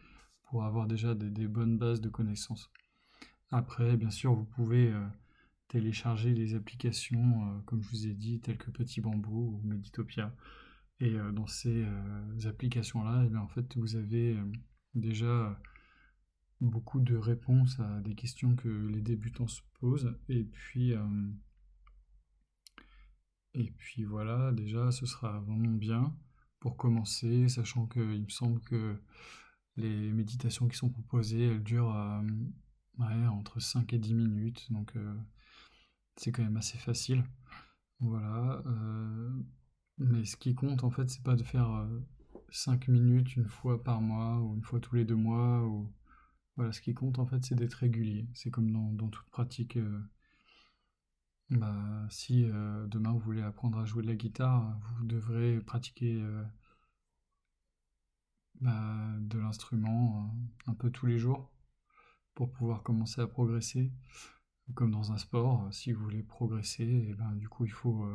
pour 0.44 0.64
avoir 0.64 0.88
déjà 0.88 1.16
des, 1.16 1.48
bonnes 1.48 1.78
bases 1.78 2.00
de 2.00 2.10
connaissances. 2.10 2.72
Après, 3.52 3.98
bien 3.98 4.10
sûr, 4.10 4.34
vous 4.34 4.46
pouvez 4.46 4.94
télécharger 5.68 6.34
les 6.34 6.56
applications, 6.56 7.62
comme 7.66 7.82
je 7.82 7.90
vous 7.90 8.08
ai 8.08 8.14
dit, 8.14 8.40
telles 8.40 8.58
que 8.58 8.70
Petit 8.70 9.02
Bambou 9.02 9.60
ou 9.60 9.68
Meditopia. 9.68 10.34
Et 11.00 11.16
euh, 11.16 11.32
dans 11.32 11.48
ces 11.48 11.84
euh, 11.84 12.50
applications-là, 12.50 13.28
eh 13.30 13.38
en 13.38 13.48
fait, 13.48 13.76
vous 13.78 13.96
avez 13.96 14.38
euh, 14.38 14.52
déjà 14.94 15.60
beaucoup 16.62 17.02
de 17.02 17.16
réponses 17.18 17.80
à 17.80 18.00
des 18.02 18.16
questions 18.16 18.56
que 18.56 18.70
les 18.88 19.02
débutants 19.02 19.48
se 19.48 19.62
posent. 19.80 20.18
Et 20.30 20.46
puis, 20.46 20.94
et 23.54 23.72
puis 23.72 24.06
voilà, 24.06 24.52
déjà, 24.54 24.90
ce 24.92 25.06
sera 25.06 25.40
vraiment 25.42 25.72
bien 25.72 26.16
pour 26.60 26.78
commencer, 26.78 27.50
sachant 27.50 27.88
qu'il 27.88 28.24
me 28.24 28.30
semble 28.30 28.62
que 28.62 28.96
les 29.76 30.12
méditations 30.14 30.68
qui 30.70 30.78
sont 30.78 30.90
proposées, 30.90 31.44
elles 31.44 31.64
durent 31.64 31.94
entre 32.98 33.60
5 33.60 33.92
et 33.92 34.00
10 34.00 34.14
minutes, 34.16 34.72
donc 34.72 34.94
c'est 36.16 36.32
quand 36.32 36.44
même 36.44 36.58
assez 36.58 36.78
facile. 36.78 37.26
Voilà. 38.00 38.64
Mais 39.98 40.26
ce 40.26 40.36
qui 40.36 40.56
compte, 40.56 40.84
en 40.84 40.90
fait, 40.90 41.10
c'est 41.10 41.24
pas 41.24 41.36
de 41.36 41.44
faire 41.44 41.88
5 42.50 42.90
euh, 42.90 42.92
minutes 42.92 43.36
une 43.36 43.48
fois 43.48 43.82
par 43.84 44.02
mois 44.02 44.42
ou 44.42 44.56
une 44.56 44.64
fois 44.64 44.80
tous 44.80 44.96
les 44.96 45.06
deux 45.06 45.16
mois. 45.16 45.66
Ou... 45.66 45.92
Voilà, 46.58 46.72
ce 46.74 46.82
qui 46.82 46.94
compte, 46.94 47.20
en 47.20 47.26
fait, 47.26 47.44
c'est 47.46 47.56
d'être 47.56 47.76
régulier. 47.76 48.28
C'est 48.34 48.52
comme 48.52 48.72
dans, 48.72 49.10
toute 49.10 49.30
pratique. 49.30 49.78
Euh, 49.78 50.00
bah, 51.50 52.08
si 52.10 52.46
euh, 52.46 52.88
demain 52.88 53.14
vous 53.14 53.20
voulez 53.20 53.42
apprendre 53.42 53.78
à 53.78 53.86
jouer 53.86 54.02
de 54.04 54.08
la 54.08 54.16
guitare, 54.16 54.80
vous 54.98 55.06
devrez 55.06 55.60
pratiquer 55.62 56.24
bah, 58.62 59.08
de 59.20 59.38
l'instrument 59.38 60.36
un 60.66 60.74
peu 60.74 60.90
tous 60.90 61.06
les 61.06 61.20
jours 61.20 61.52
pour 62.34 62.52
pouvoir 62.52 62.84
commencer 62.84 63.22
à 63.22 63.28
progresser. 63.28 63.92
Comme 64.74 64.92
dans 64.92 65.12
un 65.12 65.18
sport, 65.20 65.68
si 65.72 65.92
vous 65.92 66.04
voulez 66.04 66.24
progresser, 66.24 66.84
et 66.84 67.14
ben, 67.14 67.36
du 67.36 67.48
coup 67.48 67.66
il 67.66 67.72
faut 67.72 68.08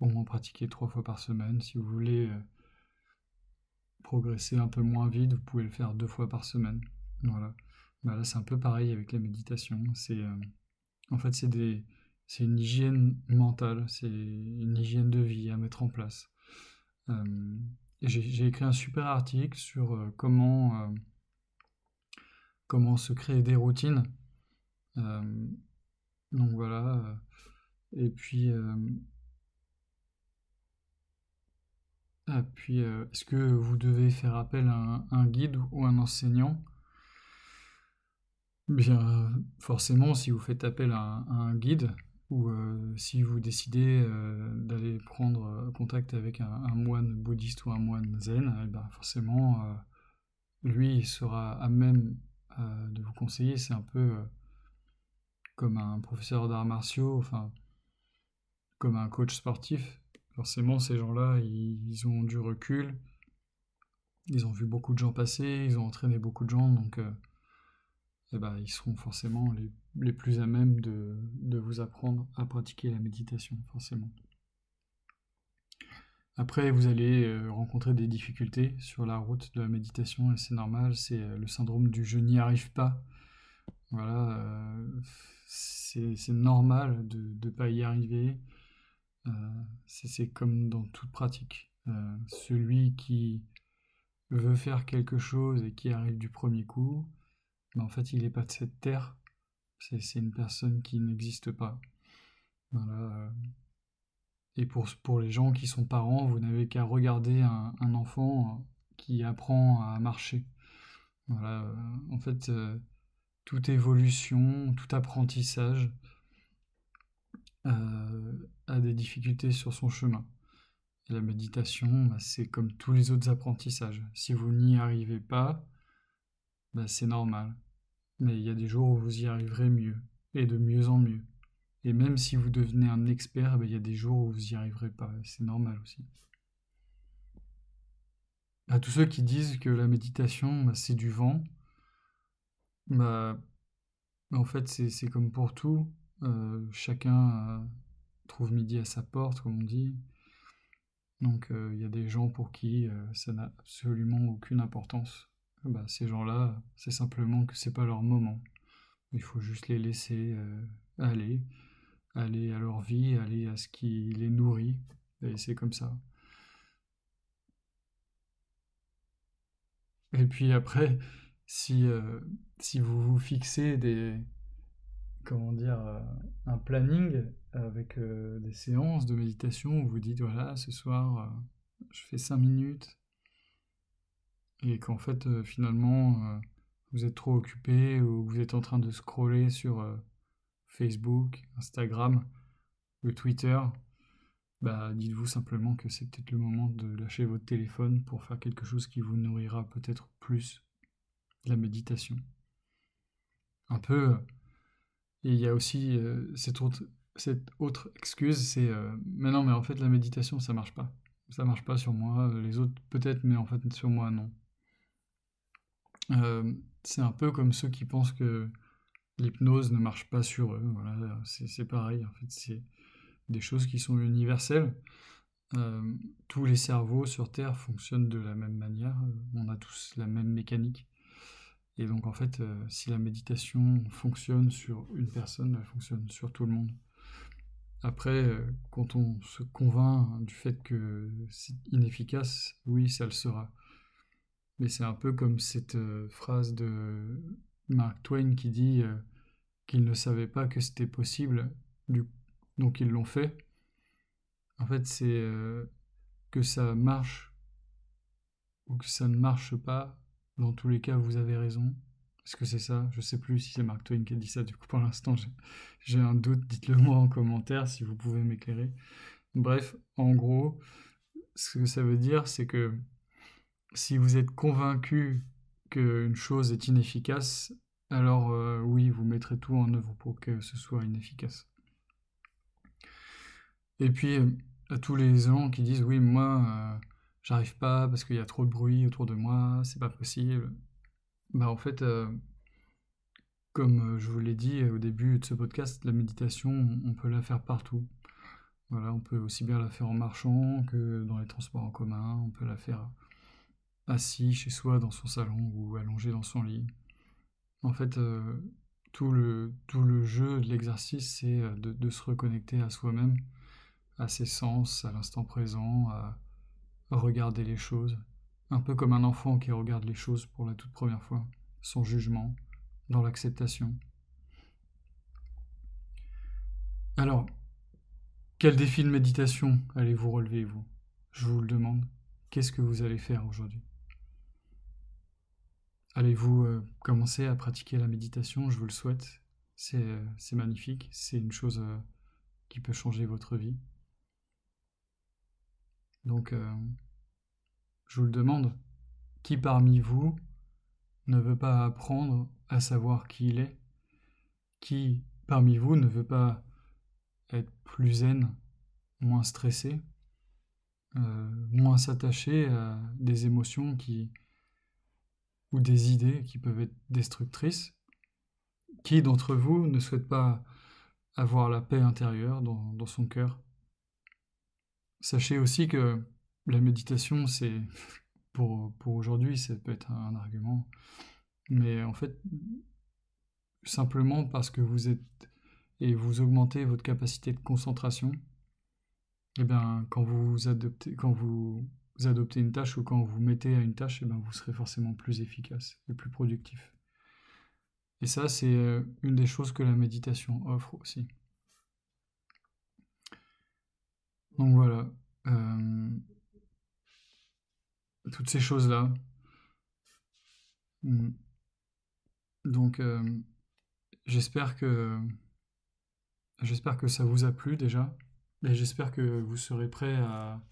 au 0.00 0.06
moins 0.06 0.24
pratiquer 0.24 0.68
trois 0.68 0.88
fois 0.88 1.02
par 1.02 1.18
semaine. 1.18 1.60
Si 1.60 1.78
vous 1.78 1.84
voulez 1.84 2.28
euh, 2.28 2.40
progresser 4.02 4.56
un 4.56 4.68
peu 4.68 4.82
moins 4.82 5.08
vite, 5.08 5.32
vous 5.32 5.40
pouvez 5.40 5.64
le 5.64 5.70
faire 5.70 5.94
deux 5.94 6.06
fois 6.06 6.28
par 6.28 6.44
semaine. 6.44 6.80
Voilà. 7.22 7.54
Bah 8.02 8.16
là, 8.16 8.24
c'est 8.24 8.36
un 8.36 8.42
peu 8.42 8.58
pareil 8.58 8.92
avec 8.92 9.12
la 9.12 9.18
méditation. 9.18 9.82
C'est, 9.94 10.18
euh, 10.18 10.36
en 11.10 11.18
fait, 11.18 11.34
c'est 11.34 11.48
des, 11.48 11.84
c'est 12.26 12.44
une 12.44 12.58
hygiène 12.58 13.18
mentale, 13.28 13.84
c'est 13.88 14.08
une 14.08 14.76
hygiène 14.76 15.10
de 15.10 15.20
vie 15.20 15.50
à 15.50 15.56
mettre 15.56 15.82
en 15.82 15.88
place. 15.88 16.28
Euh, 17.08 17.58
j'ai, 18.02 18.46
écrit 18.46 18.64
un 18.64 18.72
super 18.72 19.06
article 19.06 19.56
sur 19.56 20.12
comment, 20.16 20.94
comment 22.66 22.98
se 22.98 23.14
créer 23.14 23.42
des 23.42 23.56
routines. 23.56 24.02
donc 24.96 26.50
voilà. 26.50 27.18
et 27.92 28.10
puis 28.10 28.52
ah, 32.26 32.42
puis, 32.54 32.82
euh, 32.82 33.04
est-ce 33.12 33.24
que 33.24 33.36
vous 33.36 33.76
devez 33.76 34.10
faire 34.10 34.34
appel 34.36 34.66
à 34.68 35.04
un, 35.10 35.26
guide 35.26 35.58
ou 35.72 35.84
un 35.84 35.98
enseignant? 35.98 36.58
Bien, 38.68 39.30
forcément, 39.58 40.14
si 40.14 40.30
vous 40.30 40.38
faites 40.38 40.64
appel 40.64 40.90
à 40.92 41.24
un, 41.28 41.54
guide, 41.54 41.90
ou 42.30 42.48
euh, 42.48 42.94
si 42.96 43.22
vous 43.22 43.40
décidez 43.40 44.02
euh, 44.06 44.50
d'aller 44.54 44.96
prendre 44.98 45.70
contact 45.72 46.14
avec 46.14 46.40
un, 46.40 46.74
moine 46.74 47.14
bouddhiste 47.14 47.66
ou 47.66 47.72
un 47.72 47.78
moine 47.78 48.18
zen, 48.20 48.54
eh 48.64 48.66
ben 48.68 48.88
forcément, 48.90 49.62
lui, 50.62 51.04
sera 51.04 51.52
à 51.62 51.68
même 51.68 52.16
de 52.90 53.02
vous 53.02 53.12
conseiller. 53.12 53.58
C'est 53.58 53.74
un 53.74 53.82
peu 53.82 54.16
comme 55.56 55.76
un 55.76 56.00
professeur 56.00 56.48
d'arts 56.48 56.64
martiaux, 56.64 57.18
enfin, 57.18 57.52
comme 58.78 58.96
un 58.96 59.08
coach 59.08 59.34
sportif 59.34 60.00
Forcément, 60.34 60.80
ces 60.80 60.96
gens-là, 60.96 61.38
ils, 61.40 62.08
ont 62.08 62.24
du 62.24 62.38
recul, 62.38 62.98
ils 64.26 64.46
ont 64.46 64.50
vu 64.50 64.66
beaucoup 64.66 64.92
de 64.92 64.98
gens 64.98 65.12
passer, 65.12 65.64
ils 65.64 65.78
ont 65.78 65.86
entraîné 65.86 66.18
beaucoup 66.18 66.44
de 66.44 66.50
gens, 66.50 66.68
donc 66.68 66.98
euh, 66.98 67.10
eh 68.32 68.38
ben, 68.38 68.58
ils 68.58 68.68
seront 68.68 68.96
forcément 68.96 69.54
les, 69.94 70.12
plus 70.12 70.40
à 70.40 70.46
même 70.46 70.80
de, 70.80 71.58
vous 71.58 71.80
apprendre 71.80 72.26
à 72.34 72.46
pratiquer 72.46 72.90
la 72.90 72.98
méditation, 72.98 73.56
forcément. 73.70 74.10
Après, 76.36 76.72
vous 76.72 76.88
allez 76.88 77.26
euh, 77.26 77.48
rencontrer 77.52 77.94
des 77.94 78.08
difficultés 78.08 78.74
sur 78.80 79.06
la 79.06 79.18
route 79.18 79.54
de 79.54 79.60
la 79.60 79.68
méditation, 79.68 80.32
et 80.32 80.36
c'est 80.36 80.54
normal, 80.54 80.96
c'est 80.96 81.20
euh, 81.20 81.38
le 81.38 81.46
syndrome 81.46 81.90
du 81.90 82.04
je 82.04 82.18
n'y 82.18 82.40
arrive 82.40 82.72
pas. 82.72 83.00
Voilà, 83.92 84.76
c'est 85.46 86.28
normal 86.30 87.06
de 87.06 87.36
ne 87.46 87.50
pas 87.50 87.70
y 87.70 87.84
arriver. 87.84 88.36
Euh, 89.26 89.62
c'est 89.86 90.28
comme 90.28 90.68
dans 90.68 90.84
toute 90.84 91.10
pratique. 91.10 91.70
Euh, 91.88 92.16
celui 92.28 92.94
qui 92.94 93.42
veut 94.30 94.56
faire 94.56 94.86
quelque 94.86 95.18
chose 95.18 95.62
et 95.64 95.72
qui 95.72 95.92
arrive 95.92 96.18
du 96.18 96.28
premier 96.28 96.64
coup, 96.64 97.06
mais 97.74 97.82
en 97.82 97.88
fait 97.88 98.12
il 98.12 98.22
n'est 98.22 98.30
pas 98.30 98.44
de 98.44 98.52
cette 98.52 98.80
terre. 98.80 99.16
C'est 99.78 100.18
une 100.18 100.32
personne 100.32 100.80
qui 100.82 100.98
n'existe 100.98 101.52
pas. 101.52 101.78
Voilà. 102.72 103.32
Et 104.56 104.66
pour, 104.66 105.20
les 105.20 105.30
gens 105.30 105.52
qui 105.52 105.66
sont 105.66 105.84
parents, 105.84 106.26
vous 106.26 106.38
n'avez 106.38 106.68
qu'à 106.68 106.84
regarder 106.84 107.42
un, 107.42 107.94
enfant 107.94 108.64
qui 108.96 109.22
apprend 109.24 109.82
à 109.82 109.98
marcher. 109.98 110.44
En 111.28 112.18
fait, 112.20 112.48
euh, 112.48 112.78
toute 113.44 113.68
évolution, 113.68 114.74
tout 114.74 114.94
apprentissage 114.94 115.86
euh, 115.86 116.03
a 117.64 118.80
des 118.80 118.94
difficultés 118.94 119.52
sur 119.52 119.72
son 119.72 119.88
chemin. 119.88 120.26
la 121.08 121.20
méditation, 121.20 122.06
bah, 122.06 122.16
c'est 122.18 122.46
comme 122.46 122.72
tous 122.72 122.92
les 122.92 123.10
autres 123.10 123.28
apprentissages. 123.28 124.02
Si 124.14 124.32
vous 124.32 124.52
n'y 124.52 124.78
arrivez 124.78 125.20
pas, 125.20 125.66
bah, 126.74 126.86
c'est 126.88 127.06
normal. 127.06 127.54
Mais 128.20 128.36
il 128.36 128.42
y 128.42 128.50
a 128.50 128.54
des 128.54 128.68
jours 128.68 128.88
où 128.90 128.96
vous 128.96 129.20
y 129.20 129.26
arriverez 129.26 129.70
mieux. 129.70 129.96
et 130.34 130.46
de 130.46 130.58
mieux 130.58 130.88
en 130.88 130.98
mieux. 130.98 131.22
Et 131.84 131.92
même 131.92 132.16
si 132.16 132.36
vous 132.36 132.50
devenez 132.50 132.88
un 132.88 133.06
expert, 133.06 133.58
ben, 133.58 133.66
il 133.66 133.72
y 133.72 133.76
a 133.76 133.80
des 133.80 133.94
jours 133.94 134.16
où 134.18 134.32
vous 134.32 134.40
n'y 134.40 134.54
arriverez 134.54 134.90
pas. 134.90 135.12
C'est 135.22 135.44
normal 135.44 135.78
aussi. 135.82 136.04
À 138.68 138.80
tous 138.80 138.90
ceux 138.90 139.06
qui 139.06 139.22
disent 139.22 139.58
que 139.58 139.70
la 139.70 139.86
méditation, 139.86 140.64
bah, 140.64 140.74
c'est 140.74 140.94
du 140.94 141.10
vent, 141.10 141.44
bah, 142.88 143.38
en 144.32 144.44
fait, 144.44 144.68
c'est 144.68 145.08
comme 145.08 145.30
pour 145.30 145.54
tout. 145.54 145.92
Euh, 146.24 146.66
chacun 146.72 147.60
euh, 147.60 147.66
trouve 148.28 148.52
midi 148.52 148.78
à 148.78 148.84
sa 148.84 149.02
porte, 149.02 149.40
comme 149.40 149.58
on 149.60 149.62
dit. 149.62 149.94
Donc, 151.20 151.50
euh, 151.50 151.70
il 151.74 151.80
y 151.80 151.84
a 151.84 151.88
des 151.88 152.08
gens 152.08 152.28
pour 152.28 152.52
qui 152.52 152.88
ça 153.14 153.32
n'a 153.32 153.44
absolument 153.44 154.32
aucune 154.32 154.60
importance. 154.60 155.28
Bah, 155.64 155.84
ces 155.86 156.08
gens-là, 156.08 156.62
c'est 156.76 156.90
simplement 156.90 157.46
que 157.46 157.56
c'est 157.56 157.72
pas 157.72 157.84
leur 157.84 158.02
moment. 158.02 158.40
Il 159.12 159.22
faut 159.22 159.40
juste 159.40 159.68
les 159.68 159.78
laisser 159.78 160.36
aller, 160.98 161.40
aller 162.14 162.52
à 162.52 162.58
leur 162.58 162.80
vie, 162.82 163.16
aller 163.16 163.46
à 163.48 163.56
ce 163.56 163.68
qui 163.68 164.12
les 164.14 164.30
nourrit. 164.30 164.76
Et 165.22 165.36
c'est 165.36 165.54
comme 165.54 165.72
ça. 165.72 165.96
Et 170.12 170.26
puis 170.26 170.52
après, 170.52 170.98
si, 171.46 171.86
si 172.58 172.80
vous 172.80 173.00
vous 173.02 173.18
fixez 173.18 173.76
des, 173.78 174.20
comment 175.24 175.52
dire, 175.52 175.78
euh, 175.80 176.00
un 176.46 176.58
planning 176.58 177.24
avec 177.52 177.98
euh, 177.98 178.38
des 178.40 178.52
séances 178.52 179.06
de 179.06 179.14
méditation 179.14 179.82
où 179.82 179.88
vous 179.88 180.00
dites, 180.00 180.20
voilà, 180.20 180.56
ce 180.56 180.70
soir, 180.70 181.32
je 181.90 182.02
fais 182.02 182.18
5 182.18 182.36
minutes, 182.36 182.98
et 184.62 184.78
qu'en 184.78 184.98
fait, 184.98 185.42
finalement, 185.42 186.40
vous 186.92 187.04
êtes 187.04 187.14
trop 187.14 187.34
occupé 187.34 188.00
ou 188.00 188.24
vous 188.24 188.40
êtes 188.40 188.54
en 188.54 188.60
train 188.60 188.78
de 188.78 188.90
scroller 188.90 189.50
sur 189.50 189.84
Facebook, 190.66 191.42
Instagram 191.58 192.24
ou 193.02 193.12
Twitter, 193.12 193.58
bah, 194.64 194.92
dites-vous 194.94 195.26
simplement 195.26 195.76
que 195.76 195.90
c'est 195.90 196.06
peut-être 196.06 196.30
le 196.30 196.38
moment 196.38 196.70
de 196.70 196.86
lâcher 196.96 197.26
votre 197.26 197.44
téléphone 197.44 198.02
pour 198.02 198.24
faire 198.24 198.38
quelque 198.38 198.64
chose 198.64 198.86
qui 198.86 199.00
vous 199.00 199.16
nourrira 199.16 199.68
peut-être 199.68 200.08
plus 200.20 200.62
la 201.44 201.56
méditation. 201.56 202.16
Un 203.68 203.78
peu. 203.78 204.16
Et 205.24 205.30
il 205.32 205.38
y 205.38 205.48
a 205.48 205.54
aussi 205.54 205.96
euh, 205.96 206.30
cette, 206.36 206.60
autre, 207.58 207.90
excuse, 207.96 208.36
c'est 208.36 208.68
euh, 208.68 208.94
mais 209.06 209.30
non, 209.30 209.42
mais 209.42 209.52
en 209.52 209.62
fait 209.62 209.80
la 209.80 209.88
méditation 209.88 210.38
ça 210.38 210.52
marche 210.52 210.74
pas. 210.74 210.92
Ça 211.30 211.44
marche 211.44 211.64
pas 211.64 211.78
sur 211.78 211.94
moi, 211.94 212.30
les 212.42 212.58
autres 212.58 212.74
peut-être, 212.90 213.24
mais 213.24 213.36
en 213.36 213.46
fait 213.46 213.72
sur 213.72 213.88
moi 213.88 214.10
non. 214.10 214.30
Euh, 216.10 216.52
c'est 216.82 217.00
un 217.00 217.12
peu 217.12 217.32
comme 217.32 217.54
ceux 217.54 217.70
qui 217.70 217.86
pensent 217.86 218.12
que 218.12 218.50
l'hypnose 219.18 219.72
ne 219.72 219.78
marche 219.78 220.10
pas 220.10 220.22
sur 220.22 220.52
eux. 220.54 220.62
Voilà, 220.74 221.18
c'est 221.24 221.64
pareil. 221.64 222.04
En 222.04 222.12
fait, 222.12 222.26
c'est 222.28 222.62
des 223.30 223.40
choses 223.40 223.66
qui 223.66 223.78
sont 223.78 223.98
universelles. 223.98 224.74
Tous 226.28 226.44
les 226.44 226.56
cerveaux 226.56 227.06
sur 227.06 227.30
Terre 227.30 227.56
fonctionnent 227.56 228.08
de 228.08 228.18
la 228.18 228.34
même 228.34 228.56
manière, 228.56 228.96
on 229.34 229.48
a 229.48 229.56
tous 229.56 229.94
la 229.96 230.06
même 230.06 230.28
mécanique. 230.28 230.86
Et 231.78 231.86
donc 231.86 232.06
en 232.06 232.12
fait, 232.12 232.40
euh, 232.40 232.64
si 232.68 232.90
la 232.90 232.98
méditation 232.98 233.82
fonctionne 233.90 234.50
sur 234.50 234.86
une 234.94 235.08
personne, 235.08 235.56
elle 235.58 235.66
fonctionne 235.66 236.08
sur 236.08 236.32
tout 236.32 236.46
le 236.46 236.52
monde. 236.52 236.70
Après, 237.82 238.22
euh, 238.24 238.46
quand 238.70 238.96
on 238.96 239.20
se 239.22 239.42
convainc 239.42 240.24
du 240.24 240.34
fait 240.34 240.62
que 240.62 241.10
c'est 241.30 241.54
inefficace, 241.72 242.54
oui, 242.66 242.88
ça 242.88 243.04
le 243.04 243.10
sera. 243.10 243.52
Mais 244.58 244.68
c'est 244.68 244.84
un 244.84 244.94
peu 244.94 245.12
comme 245.12 245.40
cette 245.40 245.76
phrase 246.10 246.54
de 246.54 247.20
Mark 247.68 248.00
Twain 248.04 248.36
qui 248.36 248.50
dit 248.50 248.84
qu'il 249.66 249.84
ne 249.84 249.94
savait 249.94 250.28
pas 250.28 250.46
que 250.46 250.60
c'était 250.60 250.86
possible, 250.86 251.50
donc 252.56 252.80
ils 252.80 252.88
l'ont 252.88 253.04
fait. 253.04 253.36
En 254.58 254.66
fait, 254.66 254.86
c'est 254.86 255.04
euh, 255.06 255.66
que 256.30 256.42
ça 256.42 256.74
marche 256.74 257.32
ou 258.66 258.76
que 258.76 258.88
ça 258.88 259.08
ne 259.08 259.16
marche 259.16 259.56
pas. 259.56 259.98
Dans 260.38 260.52
tous 260.52 260.68
les 260.68 260.80
cas, 260.80 260.96
vous 260.96 261.16
avez 261.16 261.36
raison. 261.36 261.74
Est-ce 262.26 262.36
que 262.36 262.44
c'est 262.44 262.58
ça? 262.58 262.88
Je 262.92 263.00
sais 263.00 263.18
plus 263.18 263.38
si 263.38 263.52
c'est 263.52 263.62
Mark 263.62 263.84
Twain 263.84 264.02
qui 264.04 264.14
a 264.14 264.16
dit 264.16 264.26
ça. 264.26 264.42
Du 264.42 264.56
coup, 264.56 264.66
pour 264.66 264.78
l'instant, 264.78 265.14
j'ai 265.80 266.00
un 266.00 266.14
doute. 266.14 266.46
Dites-le 266.46 266.76
moi 266.76 266.96
en 266.96 267.08
commentaire 267.08 267.68
si 267.68 267.84
vous 267.84 267.94
pouvez 267.94 268.22
m'éclairer. 268.22 268.70
Bref, 269.34 269.76
en 269.96 270.12
gros, 270.12 270.58
ce 271.34 271.58
que 271.58 271.66
ça 271.66 271.82
veut 271.82 271.98
dire, 271.98 272.26
c'est 272.28 272.46
que 272.46 272.74
si 273.74 273.98
vous 273.98 274.16
êtes 274.16 274.30
convaincu 274.30 275.24
qu'une 275.70 276.14
chose 276.14 276.52
est 276.52 276.68
inefficace, 276.68 277.52
alors 277.90 278.30
euh, 278.30 278.60
oui, 278.60 278.90
vous 278.90 279.04
mettrez 279.04 279.38
tout 279.38 279.56
en 279.56 279.72
œuvre 279.74 279.94
pour 279.98 280.20
que 280.20 280.40
ce 280.40 280.56
soit 280.56 280.84
inefficace. 280.84 281.48
Et 283.80 283.90
puis, 283.90 284.16
euh, 284.16 284.30
à 284.70 284.78
tous 284.78 284.96
les 284.96 285.18
gens 285.18 285.50
qui 285.50 285.62
disent 285.62 285.82
oui, 285.82 286.00
moi, 286.00 286.44
euh, 286.46 286.78
j'arrive 287.24 287.56
pas 287.56 287.88
parce 287.88 288.04
qu'il 288.04 288.16
y 288.16 288.20
a 288.20 288.26
trop 288.26 288.44
de 288.44 288.50
bruit 288.50 288.86
autour 288.86 289.06
de 289.06 289.14
moi, 289.14 289.62
c'est 289.64 289.80
pas 289.80 289.88
possible. 289.88 290.52
Bah, 291.32 291.50
en 291.50 291.56
fait, 291.56 291.82
euh, 291.82 292.06
comme 293.52 293.98
je 293.98 294.10
vous 294.10 294.20
l'ai 294.20 294.34
dit 294.36 294.62
au 294.64 294.78
début 294.78 295.18
de 295.18 295.24
ce 295.24 295.34
podcast, 295.34 295.84
la 295.84 295.92
méditation, 295.92 296.78
on 296.86 296.94
peut 296.94 297.08
la 297.08 297.22
faire 297.22 297.42
partout. 297.42 297.86
Voilà, 298.70 298.92
on 298.92 299.00
peut 299.00 299.18
aussi 299.18 299.44
bien 299.44 299.58
la 299.58 299.70
faire 299.70 299.88
en 299.88 299.94
marchant 299.94 300.64
que 300.64 301.04
dans 301.04 301.18
les 301.18 301.26
transports 301.26 301.62
en 301.62 301.70
commun, 301.70 302.20
on 302.24 302.30
peut 302.30 302.46
la 302.46 302.56
faire 302.56 302.88
assis 303.86 304.32
chez 304.34 304.50
soi 304.50 304.78
dans 304.78 304.90
son 304.90 305.06
salon 305.06 305.52
ou 305.54 305.76
allongé 305.76 306.10
dans 306.10 306.22
son 306.22 306.42
lit. 306.42 306.66
En 307.62 307.72
fait, 307.72 307.98
tout, 308.92 309.10
le, 309.12 309.54
tout 309.66 309.82
le 309.82 310.04
jeu 310.04 310.40
de 310.40 310.48
l'exercice, 310.48 311.16
c'est 311.18 311.40
de, 311.56 311.90
se 311.90 312.02
reconnecter 312.02 312.60
à 312.60 312.70
soi-même 312.70 313.16
à 313.98 314.08
ses 314.08 314.26
sens, 314.26 314.84
à 314.84 314.92
l'instant 314.92 315.24
présent, 315.24 315.88
à 315.90 316.18
regarder 316.90 317.44
les 317.44 317.56
choses, 317.56 317.98
un 318.50 318.60
peu 318.60 318.74
comme 318.74 318.92
un 318.92 319.04
enfant 319.04 319.38
qui 319.38 319.52
regarde 319.52 319.84
les 319.84 319.94
choses 319.94 320.26
pour 320.26 320.46
la 320.46 320.54
toute 320.54 320.72
première 320.72 321.02
fois, 321.02 321.26
sans 321.62 321.84
jugement, 321.84 322.34
dans 322.88 323.02
l'acceptation. 323.02 323.74
Alors, 326.96 327.26
quel 328.38 328.56
défi 328.56 328.84
de 328.84 328.90
méditation 328.90 329.60
allez-vous 329.74 330.10
relever, 330.10 330.44
vous? 330.44 330.64
Je 331.12 331.26
vous 331.26 331.40
le 331.40 331.46
demande. 331.46 331.86
Qu'est-ce 332.30 332.52
que 332.52 332.62
vous 332.62 332.82
allez 332.82 332.98
faire 332.98 333.26
aujourd'hui? 333.26 333.62
Allez-vous 335.94 336.44
euh, 336.44 336.68
commencer 336.80 337.26
à 337.26 337.36
pratiquer 337.36 337.78
la 337.78 337.86
méditation? 337.86 338.50
Je 338.50 338.58
vous 338.58 338.66
le 338.66 338.72
souhaite. 338.72 339.22
C'est 339.54 339.82
euh, 339.82 340.04
magnifique. 340.32 340.88
C'est 340.92 341.18
une 341.18 341.30
chose 341.30 341.60
euh, 341.60 341.78
qui 342.48 342.60
peut 342.60 342.72
changer 342.72 343.06
votre 343.06 343.36
vie. 343.36 343.56
Donc, 346.04 346.32
euh, 346.32 346.54
je 347.86 348.00
vous 348.00 348.06
le 348.06 348.12
demande, 348.12 348.52
qui 349.22 349.36
parmi 349.36 349.80
vous 349.80 350.14
ne 351.06 351.18
veut 351.18 351.36
pas 351.36 351.64
apprendre 351.64 352.28
à 352.48 352.60
savoir 352.60 353.08
qui 353.08 353.28
il 353.28 353.38
est? 353.38 353.58
Qui 354.60 355.02
parmi 355.26 355.56
vous 355.56 355.76
ne 355.76 355.86
veut 355.86 356.04
pas 356.06 356.42
être 357.30 357.50
plus 357.64 357.92
zen, 357.92 358.34
moins 359.00 359.22
stressé, 359.22 359.82
euh, 360.96 361.46
moins 361.50 361.78
s'attacher 361.78 362.48
à 362.48 362.78
des 362.98 363.26
émotions 363.26 363.76
qui 363.76 364.12
ou 365.52 365.60
des 365.60 365.92
idées 365.92 366.22
qui 366.24 366.38
peuvent 366.38 366.60
être 366.60 366.76
destructrices? 366.90 367.72
Qui 368.82 369.00
d'entre 369.02 369.34
vous 369.34 369.66
ne 369.66 369.80
souhaite 369.80 370.08
pas 370.08 370.44
avoir 371.16 371.48
la 371.48 371.62
paix 371.62 371.80
intérieure 371.80 372.42
dans 372.42 372.86
son 372.86 373.06
cœur? 373.06 373.43
Sachez 375.04 375.38
aussi 375.38 375.68
que 375.68 376.02
la 376.46 376.62
méditation, 376.62 377.26
c'est 377.26 377.60
pour, 378.32 378.72
aujourd'hui, 378.86 379.36
ça 379.36 379.54
peut 379.54 379.72
être 379.72 379.92
un 379.92 380.14
argument, 380.14 380.66
mais 381.50 381.82
en 381.82 381.92
fait, 381.92 382.18
simplement 383.64 384.24
parce 384.24 384.48
que 384.48 384.62
vous 384.62 384.88
êtes 384.88 385.30
et 385.78 385.94
vous 385.94 386.22
augmentez 386.22 386.64
votre 386.64 386.82
capacité 386.82 387.34
de 387.34 387.38
concentration, 387.38 388.12
et 388.12 389.42
eh 389.42 389.44
bien, 389.44 389.86
quand 389.90 390.04
vous 390.04 390.48
adoptez, 390.48 390.96
quand 390.96 391.12
vous 391.12 391.68
adoptez 392.06 392.40
une 392.40 392.52
tâche 392.52 392.78
ou 392.78 392.82
quand 392.82 393.02
vous 393.02 393.20
mettez 393.20 393.54
à 393.54 393.60
une 393.60 393.74
tâche, 393.74 394.00
et 394.00 394.06
eh 394.06 394.08
bien, 394.08 394.16
vous 394.16 394.32
serez 394.32 394.54
forcément 394.54 394.94
plus 394.94 395.20
efficace 395.20 395.76
et 395.90 395.92
plus 395.92 396.08
productif. 396.08 396.72
Et 398.00 398.06
ça, 398.06 398.26
c'est 398.26 398.54
euh, 398.54 398.80
une 399.02 399.16
des 399.16 399.26
choses 399.26 399.52
que 399.52 399.62
la 399.62 399.72
méditation 399.72 400.40
offre 400.46 400.74
aussi. 400.76 401.06
Donc 404.38 404.54
voilà. 404.54 404.90
Euh, 405.26 405.90
toutes 408.12 408.28
ces 408.28 408.40
choses-là. 408.40 408.92
Hmm. 410.82 411.10
Donc, 412.44 412.80
euh, 412.80 413.02
j'espère 414.06 414.56
que 414.56 414.98
j'espère 416.42 416.76
que 416.76 416.88
ça 416.88 417.04
vous 417.04 417.24
a 417.24 417.32
plu 417.32 417.56
déjà, 417.56 417.96
et 418.46 418.54
j'espère 418.54 418.92
que 418.92 419.00
vous 419.00 419.36
serez 419.36 419.68
prêt 419.68 419.94
à, 419.94 420.42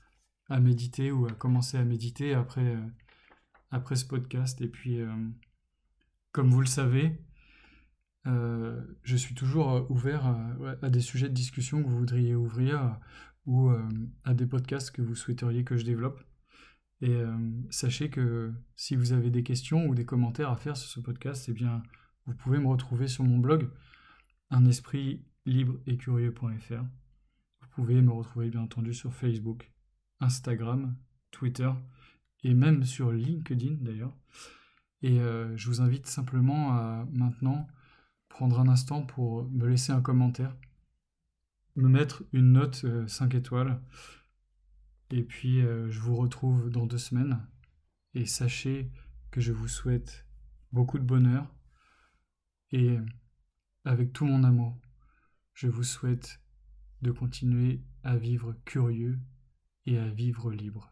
à, 0.49 0.61
méditer 0.61 1.13
ou 1.13 1.27
à 1.27 1.33
commencer 1.33 1.77
à 1.77 1.85
méditer 1.85 2.33
après 2.33 2.79
après 3.71 3.97
ce 3.97 4.07
podcast. 4.07 4.61
Et 4.63 4.69
puis, 4.69 5.01
euh, 5.01 5.15
comme 6.33 6.51
vous 6.51 6.61
le 6.61 6.67
savez, 6.67 7.19
je 8.25 9.17
suis 9.17 9.35
toujours 9.35 9.91
ouvert 9.91 10.27
à, 10.27 10.89
des 10.89 11.01
sujets 11.01 11.29
de 11.29 11.35
discussion 11.35 11.83
que 11.83 11.89
vous 11.89 11.99
voudriez 11.99 12.35
ouvrir 12.35 12.99
ou 13.47 13.71
à 14.25 14.35
des 14.35 14.47
podcasts 14.47 14.91
que 14.91 15.03
vous 15.03 15.15
souhaiteriez 15.15 15.65
que 15.65 15.77
je 15.77 15.85
développe. 15.85 16.23
Et 17.01 17.21
sachez 17.71 18.09
que 18.09 18.53
si 18.77 18.95
vous 18.95 19.13
avez 19.13 19.31
des 19.31 19.43
questions 19.43 19.87
ou 19.87 19.95
des 19.95 20.05
commentaires 20.05 20.51
à 20.51 20.57
faire 20.57 20.77
sur 20.77 20.89
ce 20.89 21.01
podcast, 21.01 21.47
eh 21.49 21.53
bien, 21.53 21.83
vous 22.27 22.35
pouvez 22.35 22.59
me 22.59 22.69
retrouver 22.69 23.09
sur 23.09 23.25
mon 23.25 23.39
blog, 23.39 23.69
un 24.51 24.65
esprit 24.67 25.25
et 25.47 25.97
curieux.fr. 25.97 26.83
Vous 27.61 27.69
pouvez 27.75 28.01
me 28.01 28.13
retrouver 28.13 28.51
bien 28.51 28.61
entendu 28.61 28.95
sur 28.95 29.13
Facebook, 29.13 29.73
Instagram, 30.21 30.97
Twitter 31.31 31.71
et 32.45 32.55
même 32.55 32.85
sur 32.85 33.13
LinkedIn 33.13 33.77
d'ailleurs. 33.81 34.15
Et 35.03 35.21
euh, 35.21 35.57
je 35.57 35.69
vous 35.69 35.81
invite 35.81 36.07
simplement 36.07 36.73
à 36.73 37.07
maintenant 37.13 37.67
prendre 38.29 38.61
un 38.61 38.69
instant 38.69 39.03
pour 39.03 39.45
me 39.51 39.67
laisser 39.67 39.93
un 39.93 40.01
commentaire, 40.01 40.57
me 41.77 41.89
mettre 41.89 42.25
une 42.33 42.53
note 42.53 42.85
5 43.07 43.35
euh, 43.35 43.39
étoiles. 43.39 43.81
Et 45.11 45.23
puis 45.23 45.61
euh, 45.61 45.91
je 45.91 46.01
vous 46.01 46.17
retrouve 46.17 46.71
dans 46.71 46.87
deux 46.87 46.99
semaines. 46.99 47.47
Et 48.15 48.27
sachez 48.27 48.91
que 49.31 49.41
je 49.41 49.53
vous 49.53 49.69
souhaite 49.69 50.27
beaucoup 50.73 50.99
de 50.99 51.05
bonheur. 51.05 51.55
Et 52.71 52.99
avec 53.85 54.13
tout 54.13 54.25
mon 54.25 54.45
amour, 54.45 54.79
je 55.55 55.69
vous 55.69 55.85
souhaite 55.85 56.41
de 57.03 57.11
continuer 57.11 57.83
à 58.03 58.17
vivre 58.17 58.55
curieux 58.65 59.19
et 59.87 59.99
à 59.99 60.09
vivre 60.09 60.51
libre. 60.51 60.92